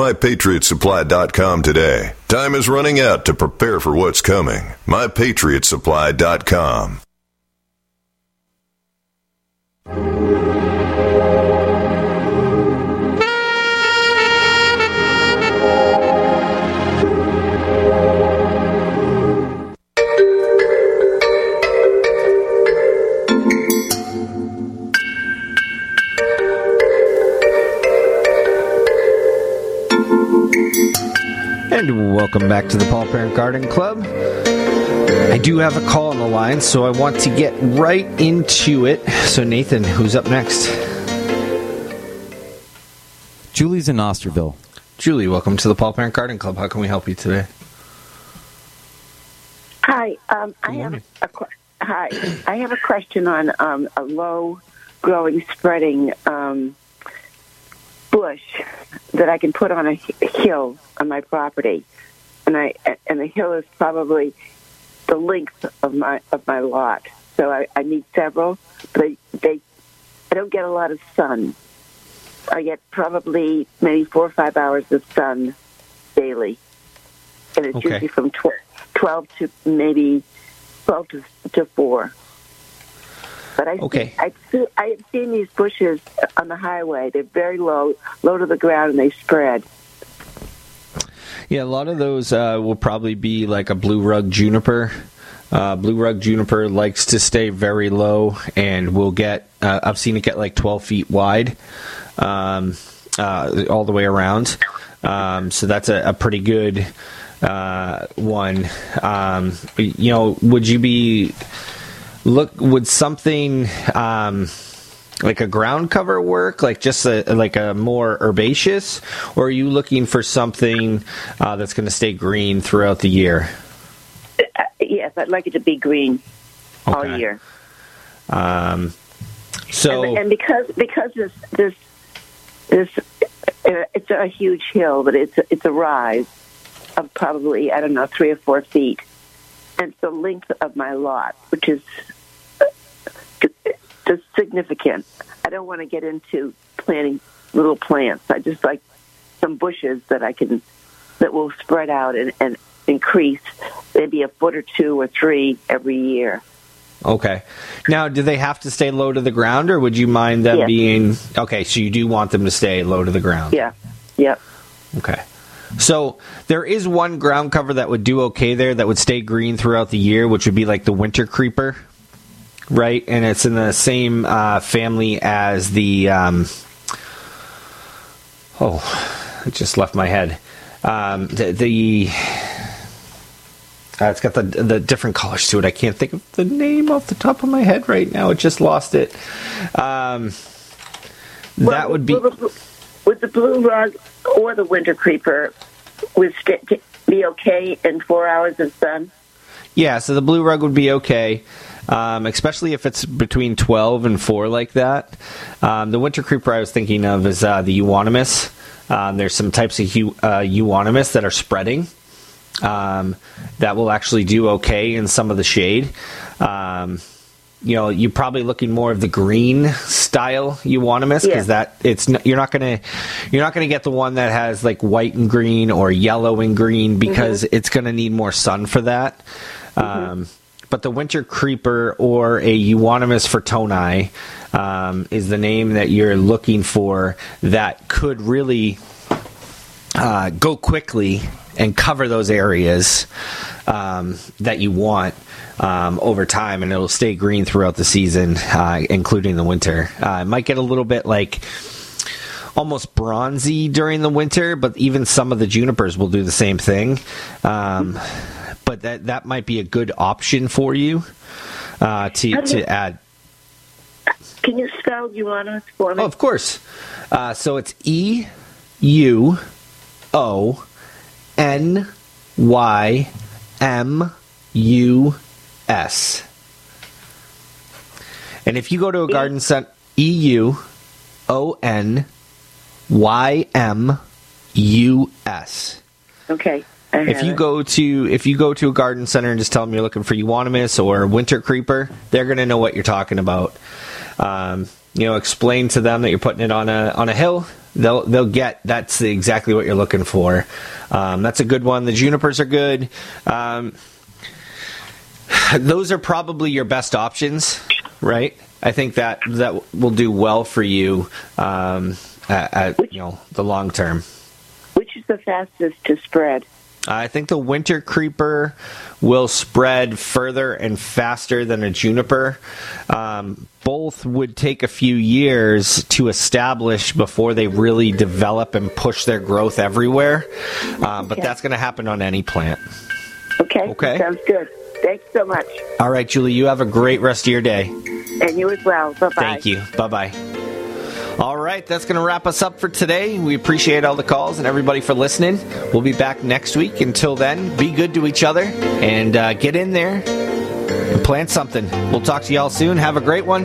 mypatriotsupply.com 0.00 1.62
today. 1.62 2.12
Time 2.28 2.54
is 2.54 2.70
running 2.70 3.00
out 3.00 3.26
to 3.26 3.34
prepare 3.34 3.80
for 3.80 3.94
what's 3.94 4.22
coming. 4.22 4.62
mypatriotsupply.com. 4.86 7.00
And 31.80 32.14
welcome 32.14 32.46
back 32.46 32.68
to 32.68 32.76
the 32.76 32.84
Paul 32.90 33.06
Parent 33.06 33.34
Garden 33.34 33.66
Club. 33.66 34.04
I 35.32 35.38
do 35.38 35.56
have 35.56 35.78
a 35.78 35.88
call 35.88 36.10
on 36.10 36.18
the 36.18 36.28
line, 36.28 36.60
so 36.60 36.84
I 36.84 36.90
want 36.90 37.18
to 37.20 37.34
get 37.34 37.54
right 37.62 38.04
into 38.20 38.84
it. 38.84 39.02
So, 39.08 39.44
Nathan, 39.44 39.82
who's 39.82 40.14
up 40.14 40.26
next? 40.26 40.66
Julie's 43.54 43.88
in 43.88 43.96
Osterville. 43.96 44.56
Julie, 44.98 45.26
welcome 45.26 45.56
to 45.56 45.68
the 45.68 45.74
Paul 45.74 45.94
Parent 45.94 46.12
Garden 46.12 46.38
Club. 46.38 46.58
How 46.58 46.68
can 46.68 46.82
we 46.82 46.86
help 46.86 47.08
you 47.08 47.14
today? 47.14 47.46
Hi, 49.84 50.18
um, 50.28 50.54
I 50.62 50.72
have 50.72 51.02
a 51.22 51.28
que- 51.28 51.46
hi. 51.80 52.10
I 52.46 52.56
have 52.56 52.72
a 52.72 52.76
question 52.76 53.26
on 53.26 53.52
um, 53.58 53.88
a 53.96 54.02
low-growing, 54.02 55.46
spreading 55.50 56.12
um, 56.26 56.76
bush 58.10 58.42
that 59.14 59.28
I 59.28 59.38
can 59.38 59.52
put 59.52 59.70
on 59.70 59.86
a 59.86 59.94
hill 59.94 60.76
on 60.98 61.08
my 61.08 61.20
property, 61.20 61.84
and 62.46 62.56
I 62.56 62.74
and 63.06 63.20
the 63.20 63.26
hill 63.26 63.52
is 63.54 63.64
probably 63.78 64.34
the 65.06 65.16
length 65.16 65.64
of 65.82 65.94
my 65.94 66.20
of 66.32 66.46
my 66.46 66.60
lot. 66.60 67.06
So 67.36 67.50
I, 67.50 67.66
I 67.74 67.82
need 67.82 68.04
several, 68.14 68.58
but 68.92 69.12
they, 69.32 69.60
I 70.30 70.34
don't 70.34 70.50
get 70.52 70.64
a 70.64 70.70
lot 70.70 70.90
of 70.90 71.00
sun. 71.16 71.54
I 72.52 72.62
get 72.62 72.80
probably 72.90 73.66
maybe 73.80 74.04
four 74.04 74.26
or 74.26 74.30
five 74.30 74.56
hours 74.56 74.90
of 74.92 75.04
sun 75.12 75.54
daily, 76.16 76.58
and 77.56 77.66
it's 77.66 77.76
Okay. 77.76 77.88
usually 77.88 78.08
from 78.08 78.30
tw- 78.30 78.60
twelve 78.94 79.28
to 79.38 79.50
maybe 79.64 80.22
twelve 80.84 81.08
to, 81.08 81.24
to 81.52 81.64
four. 81.64 82.12
But 83.56 83.68
I 83.68 83.72
Okay. 83.78 84.14
I've 84.18 84.34
seen, 84.50 84.66
I've 84.76 85.02
seen 85.12 85.32
these 85.32 85.48
bushes 85.50 86.00
on 86.36 86.48
the 86.48 86.56
highway. 86.56 87.10
They're 87.10 87.22
very 87.22 87.58
low, 87.58 87.94
low 88.22 88.38
to 88.38 88.46
the 88.46 88.56
ground, 88.56 88.90
and 88.90 88.98
they 88.98 89.10
spread. 89.10 89.62
Yeah, 91.48 91.62
a 91.62 91.64
lot 91.64 91.88
of 91.88 91.98
those 91.98 92.32
uh, 92.32 92.58
will 92.62 92.76
probably 92.76 93.14
be 93.14 93.46
like 93.46 93.70
a 93.70 93.74
blue 93.74 94.00
rug 94.00 94.30
juniper. 94.30 94.92
Uh, 95.50 95.74
blue 95.74 95.96
rug 95.96 96.20
juniper 96.20 96.68
likes 96.68 97.06
to 97.06 97.18
stay 97.18 97.50
very 97.50 97.90
low 97.90 98.36
and 98.54 98.94
will 98.94 99.10
get, 99.10 99.48
uh, 99.60 99.80
I've 99.82 99.98
seen 99.98 100.16
it 100.16 100.22
get 100.22 100.38
like 100.38 100.54
12 100.54 100.84
feet 100.84 101.10
wide 101.10 101.56
um, 102.18 102.76
uh, 103.18 103.64
all 103.68 103.84
the 103.84 103.90
way 103.90 104.04
around. 104.04 104.56
Um, 105.02 105.50
so 105.50 105.66
that's 105.66 105.88
a, 105.88 106.10
a 106.10 106.12
pretty 106.12 106.38
good 106.38 106.86
uh, 107.42 108.06
one. 108.14 108.68
Um, 109.02 109.54
you 109.76 110.12
know, 110.12 110.36
would 110.42 110.68
you 110.68 110.78
be, 110.78 111.34
look, 112.24 112.60
would 112.60 112.86
something. 112.86 113.68
Um, 113.94 114.48
like 115.22 115.42
a 115.42 115.46
ground 115.46 115.90
cover 115.90 116.18
work, 116.18 116.62
like 116.62 116.80
just 116.80 117.04
a 117.04 117.22
like 117.34 117.56
a 117.56 117.74
more 117.74 118.16
herbaceous, 118.22 119.02
or 119.36 119.48
are 119.48 119.50
you 119.50 119.68
looking 119.68 120.06
for 120.06 120.22
something 120.22 121.04
uh, 121.38 121.56
that's 121.56 121.74
going 121.74 121.84
to 121.84 121.90
stay 121.90 122.14
green 122.14 122.62
throughout 122.62 123.00
the 123.00 123.10
year? 123.10 123.50
Uh, 124.38 124.64
yes, 124.80 125.12
I'd 125.18 125.28
like 125.28 125.46
it 125.46 125.52
to 125.52 125.60
be 125.60 125.76
green 125.76 126.22
all 126.86 127.04
year. 127.18 127.38
Um, 128.28 128.94
so 129.70 130.04
and, 130.04 130.18
and 130.18 130.30
because 130.30 130.66
because 130.76 131.12
this 131.14 131.32
this 131.50 131.74
this 132.68 132.88
uh, 132.98 133.84
it's 133.94 134.10
a 134.10 134.26
huge 134.26 134.70
hill, 134.72 135.02
but 135.02 135.14
it's 135.14 135.36
a, 135.36 135.44
it's 135.50 135.64
a 135.64 135.72
rise 135.72 136.26
of 136.96 137.12
probably 137.14 137.72
I 137.72 137.80
don't 137.80 137.92
know 137.92 138.06
three 138.06 138.30
or 138.30 138.36
four 138.36 138.62
feet, 138.62 139.00
and 139.80 139.92
it's 139.92 140.00
the 140.02 140.10
length 140.10 140.52
of 140.60 140.76
my 140.76 140.92
lot, 140.92 141.34
which 141.48 141.68
is 141.68 141.80
uh, 142.60 142.64
just 144.06 144.22
significant. 144.36 145.06
I 145.44 145.48
don't 145.50 145.66
want 145.66 145.80
to 145.80 145.86
get 145.86 146.04
into 146.04 146.52
planting 146.76 147.20
little 147.54 147.76
plants. 147.76 148.30
I 148.30 148.38
just 148.40 148.62
like 148.62 148.82
some 149.40 149.56
bushes 149.56 150.02
that 150.08 150.22
I 150.22 150.32
can 150.32 150.60
that 151.18 151.32
will 151.32 151.50
spread 151.52 151.88
out 151.90 152.14
and, 152.14 152.32
and 152.40 152.56
increase 152.86 153.40
maybe 153.94 154.22
a 154.22 154.28
foot 154.28 154.54
or 154.54 154.62
two 154.62 155.00
or 155.00 155.06
three 155.06 155.58
every 155.68 155.96
year. 155.96 156.42
okay. 157.04 157.42
Now, 157.88 158.08
do 158.08 158.22
they 158.22 158.36
have 158.36 158.60
to 158.60 158.70
stay 158.70 158.90
low 158.90 159.12
to 159.12 159.20
the 159.20 159.30
ground, 159.30 159.70
or 159.70 159.80
would 159.80 159.96
you 159.96 160.06
mind 160.06 160.44
them 160.44 160.58
Yes. 160.58 160.66
being 160.66 161.16
okay? 161.38 161.64
So 161.64 161.80
you 161.80 161.90
do 161.90 162.06
want 162.06 162.30
them 162.30 162.44
to 162.44 162.50
stay 162.50 162.82
low 162.82 163.02
to 163.04 163.10
the 163.10 163.20
ground? 163.20 163.54
Yeah. 163.54 163.72
Yep. 164.18 164.40
Okay. 164.98 165.22
So 165.78 166.18
there 166.48 166.64
is 166.64 166.86
one 166.88 167.18
ground 167.18 167.52
cover 167.52 167.74
that 167.74 167.88
would 167.88 168.04
do 168.04 168.22
okay 168.22 168.54
there 168.54 168.74
that 168.74 168.86
would 168.86 168.98
stay 168.98 169.20
green 169.20 169.56
throughout 169.56 169.90
the 169.90 169.98
year, 169.98 170.26
which 170.26 170.46
would 170.46 170.54
be 170.54 170.64
like 170.64 170.84
the 170.84 170.92
winter 170.92 171.26
creeper, 171.26 171.76
right? 172.68 173.04
And 173.06 173.24
it's 173.24 173.46
in 173.46 173.54
the 173.54 173.72
same 173.72 174.24
uh, 174.24 174.60
family 174.60 175.20
as 175.22 175.70
the. 175.70 176.08
Um, 176.10 176.46
oh, 178.60 179.42
it 179.46 179.54
just 179.54 179.78
left 179.78 179.94
my 179.94 180.06
head. 180.06 180.38
Um, 180.82 181.28
the. 181.28 181.52
the 181.52 182.08
uh, 184.00 184.06
it's 184.06 184.20
got 184.20 184.32
the 184.32 184.42
the 184.42 184.80
different 184.80 185.14
colors 185.14 185.46
to 185.48 185.58
it. 185.58 185.64
I 185.66 185.70
can't 185.70 185.94
think 185.94 186.14
of 186.14 186.32
the 186.32 186.44
name 186.44 186.90
off 186.90 187.08
the 187.08 187.14
top 187.14 187.42
of 187.42 187.50
my 187.50 187.60
head 187.60 187.86
right 187.86 188.10
now. 188.10 188.30
It 188.30 188.38
just 188.38 188.60
lost 188.60 188.94
it. 188.94 189.14
Um, 189.78 190.32
that 191.58 191.90
would 191.90 192.06
be. 192.06 192.16
Would 193.04 193.20
the 193.20 193.28
blue 193.28 193.60
rug 193.66 193.96
or 194.36 194.54
the 194.54 194.64
winter 194.64 194.94
creeper 194.94 195.52
be 197.06 197.24
okay 197.24 197.78
in 197.84 198.00
four 198.00 198.26
hours 198.26 198.60
of 198.60 198.74
sun? 198.74 199.10
Yeah, 199.74 199.98
so 199.98 200.14
the 200.14 200.22
blue 200.22 200.42
rug 200.42 200.62
would 200.62 200.74
be 200.74 200.90
okay, 200.92 201.42
um, 201.88 202.26
especially 202.26 202.72
if 202.72 202.86
it's 202.86 203.04
between 203.04 203.56
12 203.56 204.04
and 204.04 204.20
4 204.20 204.48
like 204.48 204.72
that. 204.72 205.16
Um, 205.62 205.90
the 205.90 205.98
winter 205.98 206.22
creeper 206.22 206.52
I 206.52 206.60
was 206.60 206.72
thinking 206.72 207.04
of 207.04 207.26
is 207.26 207.44
uh, 207.44 207.62
the 207.62 207.72
euonymus. 207.72 208.50
Um, 208.90 209.16
there's 209.16 209.34
some 209.34 209.52
types 209.52 209.78
of 209.78 209.86
uh, 210.22 210.40
euonymus 210.40 211.12
that 211.12 211.24
are 211.24 211.30
spreading 211.30 211.86
um, 212.62 213.16
that 213.58 213.76
will 213.76 213.90
actually 213.90 214.24
do 214.24 214.48
okay 214.50 214.94
in 214.94 215.06
some 215.06 215.30
of 215.30 215.36
the 215.36 215.44
shade. 215.44 215.90
You 217.62 217.76
know, 217.76 217.88
you're 217.90 218.10
probably 218.10 218.42
looking 218.42 218.70
more 218.70 218.90
of 218.90 219.00
the 219.02 219.08
green 219.08 219.68
style 219.68 220.58
euonymus 220.64 221.26
because 221.26 221.46
Yeah. 221.48 221.64
that 221.64 221.76
it's 221.84 222.08
you're 222.24 222.38
not 222.38 222.50
gonna 222.50 222.80
you're 223.30 223.42
not 223.42 223.52
gonna 223.52 223.68
get 223.68 223.82
the 223.82 223.90
one 223.90 224.14
that 224.14 224.32
has 224.32 224.64
like 224.64 224.80
white 224.82 225.14
and 225.14 225.28
green 225.28 225.70
or 225.70 225.90
yellow 225.92 226.40
and 226.40 226.56
green 226.56 226.98
because 226.98 227.44
it's 227.44 227.68
gonna 227.68 227.92
need 227.92 228.12
more 228.12 228.32
sun 228.32 228.64
for 228.66 228.80
that. 228.82 229.20
Um, 229.76 230.26
but 230.70 230.82
the 230.82 230.90
winter 230.90 231.22
creeper 231.22 231.96
or 231.98 232.38
a 232.40 232.52
euonymus 232.54 233.26
fortunei 233.28 234.08
um, 234.54 235.06
is 235.10 235.28
the 235.28 235.36
name 235.38 235.74
that 235.74 235.90
you're 235.90 236.16
looking 236.16 236.62
for 236.62 237.16
that 237.42 237.88
could 237.88 238.22
really 238.22 238.78
uh, 239.94 240.30
go 240.30 240.56
quickly 240.56 241.20
and 241.56 241.76
cover 241.76 242.08
those 242.08 242.30
areas 242.30 243.06
um, 243.66 244.18
that 244.40 244.58
you 244.58 244.70
want 244.70 245.14
um, 245.58 245.98
over 246.00 246.26
time, 246.26 246.62
and 246.62 246.72
it'll 246.72 246.88
stay 246.88 247.14
green 247.14 247.44
throughout 247.44 247.76
the 247.76 247.84
season, 247.84 248.36
uh, 248.36 248.80
including 248.88 249.36
the 249.36 249.44
winter. 249.44 249.90
Uh, 250.00 250.20
it 250.22 250.26
might 250.26 250.44
get 250.44 250.58
a 250.58 250.62
little 250.62 250.84
bit 250.84 251.06
like 251.06 251.40
almost 252.56 252.94
bronzy 252.94 253.68
during 253.68 254.02
the 254.02 254.08
winter, 254.08 254.56
but 254.56 254.76
even 254.76 255.06
some 255.06 255.32
of 255.32 255.38
the 255.38 255.46
junipers 255.46 255.96
will 255.96 256.08
do 256.08 256.22
the 256.22 256.32
same 256.32 256.58
thing. 256.58 256.98
Um, 257.44 257.98
but 258.64 258.82
that 258.82 259.06
that 259.06 259.26
might 259.26 259.46
be 259.46 259.60
a 259.60 259.64
good 259.64 259.92
option 259.96 260.48
for 260.48 260.74
you 260.74 261.04
uh, 261.80 262.10
to 262.10 262.42
to 262.42 262.68
add. 262.68 262.98
Can 264.42 264.58
you 264.58 264.68
spell 264.78 265.10
euonymus 265.12 265.64
for 265.76 265.94
me? 265.94 266.02
Oh, 266.02 266.06
of 266.06 266.16
course. 266.16 266.58
Uh, 267.12 267.34
so 267.34 267.56
it's 267.56 267.74
E 267.84 268.26
U 268.80 269.38
O 270.14 270.64
N 271.40 271.88
Y 272.36 273.10
M 273.62 274.12
U 274.52 275.14
S. 275.68 276.22
And 278.44 278.58
if 278.58 278.70
you 278.70 278.78
go 278.78 278.90
to 278.90 279.04
a 279.04 279.08
garden 279.08 279.40
center, 279.40 279.70
E 279.96 280.10
U 280.34 280.58
O 281.30 281.58
N 281.62 282.04
Y 282.90 283.46
M 283.54 283.98
U 284.52 285.10
S. 285.24 285.82
Okay. 286.28 286.62
If 286.92 287.22
you 287.22 287.32
it. 287.32 287.36
go 287.36 287.62
to 287.62 288.08
if 288.10 288.26
you 288.26 288.36
go 288.36 288.52
to 288.52 288.68
a 288.68 288.72
garden 288.72 289.06
center 289.06 289.30
and 289.30 289.38
just 289.38 289.50
tell 289.52 289.64
them 289.64 289.72
you're 289.72 289.82
looking 289.82 290.02
for 290.02 290.14
euonymus 290.14 290.78
or 290.78 291.06
winter 291.06 291.40
creeper, 291.40 291.88
they're 292.10 292.26
going 292.26 292.36
to 292.36 292.46
know 292.46 292.58
what 292.58 292.74
you're 292.74 292.82
talking 292.82 293.18
about. 293.18 293.56
Um, 294.18 294.68
you 294.94 295.06
know, 295.06 295.16
explain 295.16 295.68
to 295.68 295.80
them 295.80 296.02
that 296.02 296.10
you're 296.10 296.18
putting 296.18 296.40
it 296.40 296.50
on 296.50 296.68
a 296.68 296.92
on 296.96 297.08
a 297.08 297.14
hill. 297.14 297.46
They'll 297.76 298.04
they'll 298.04 298.26
get 298.26 298.60
that's 298.64 298.98
the, 298.98 299.10
exactly 299.10 299.54
what 299.54 299.64
you're 299.66 299.74
looking 299.74 300.04
for. 300.04 300.46
Um, 300.90 301.22
that's 301.22 301.40
a 301.40 301.44
good 301.44 301.64
one. 301.64 301.84
The 301.84 301.92
junipers 301.92 302.40
are 302.40 302.44
good. 302.44 302.88
Um, 303.26 303.74
those 305.56 305.92
are 305.92 305.98
probably 305.98 306.50
your 306.50 306.64
best 306.64 306.94
options, 306.94 307.60
right? 308.00 308.36
I 308.62 308.72
think 308.72 308.94
that 308.94 309.20
that 309.26 309.74
will 309.74 309.90
do 309.90 310.10
well 310.10 310.44
for 310.44 310.62
you 310.62 311.08
um, 311.38 311.96
at, 312.28 312.78
at 312.78 312.92
you 312.92 312.98
know 312.98 313.18
the 313.32 313.44
long 313.44 313.70
term. 313.70 314.02
Which 314.74 314.96
is 314.96 315.04
the 315.06 315.18
fastest 315.18 315.82
to 315.84 315.96
spread? 315.98 316.44
I 316.88 317.08
think 317.08 317.28
the 317.28 317.38
winter 317.38 317.80
creeper 317.80 318.54
will 319.00 319.28
spread 319.28 319.98
further 319.98 320.54
and 320.54 320.78
faster 320.78 321.44
than 321.44 321.62
a 321.62 321.70
juniper. 321.70 322.38
Um, 322.88 323.46
both 323.64 324.06
would 324.06 324.36
take 324.36 324.62
a 324.62 324.68
few 324.68 324.96
years 324.96 325.84
to 325.90 326.08
establish 326.08 326.92
before 326.92 327.34
they 327.34 327.46
really 327.48 327.92
develop 327.92 328.54
and 328.54 328.74
push 328.74 329.04
their 329.04 329.20
growth 329.20 329.58
everywhere. 329.58 330.26
Um, 330.82 331.08
but 331.08 331.18
Okay. 331.18 331.22
that's 331.22 331.42
going 331.42 331.52
to 331.52 331.58
happen 331.58 331.86
on 331.86 332.00
any 332.02 332.22
plant. 332.22 332.58
Okay. 333.40 333.68
Okay. 333.68 333.98
Sounds 333.98 334.18
good. 334.26 334.48
Thanks 334.82 335.04
so 335.12 335.26
much. 335.26 335.46
All 335.78 335.90
right, 335.90 336.08
Julie, 336.08 336.32
you 336.32 336.46
have 336.46 336.60
a 336.62 336.66
great 336.66 337.00
rest 337.02 337.26
of 337.26 337.30
your 337.32 337.42
day. 337.42 337.68
And 337.68 338.38
you 338.38 338.48
as 338.50 338.64
well. 338.64 338.94
Bye 338.94 339.08
bye. 339.08 339.10
Thank 339.16 339.44
you. 339.46 339.62
Bye 339.76 339.88
bye. 339.88 340.46
All 341.20 341.36
right, 341.36 341.66
that's 341.66 341.84
going 341.84 341.96
to 341.96 342.00
wrap 342.00 342.26
us 342.26 342.40
up 342.40 342.60
for 342.60 342.70
today. 342.70 343.18
We 343.18 343.34
appreciate 343.34 343.84
all 343.84 343.94
the 343.94 344.02
calls 344.02 344.38
and 344.38 344.46
everybody 344.46 344.80
for 344.80 344.94
listening. 344.94 345.38
We'll 345.70 345.82
be 345.82 345.92
back 345.92 346.24
next 346.24 346.56
week. 346.56 346.80
Until 346.80 347.14
then, 347.14 347.54
be 347.58 347.72
good 347.72 347.92
to 347.92 348.06
each 348.06 348.24
other 348.24 348.44
and 348.44 349.14
uh, 349.14 349.34
get 349.34 349.54
in 349.54 349.72
there 349.72 350.02
and 350.06 351.04
plant 351.04 351.28
something. 351.28 351.68
We'll 351.90 352.00
talk 352.00 352.22
to 352.22 352.32
y'all 352.32 352.48
soon. 352.48 352.78
Have 352.78 352.96
a 352.96 353.02
great 353.02 353.26
one. 353.26 353.44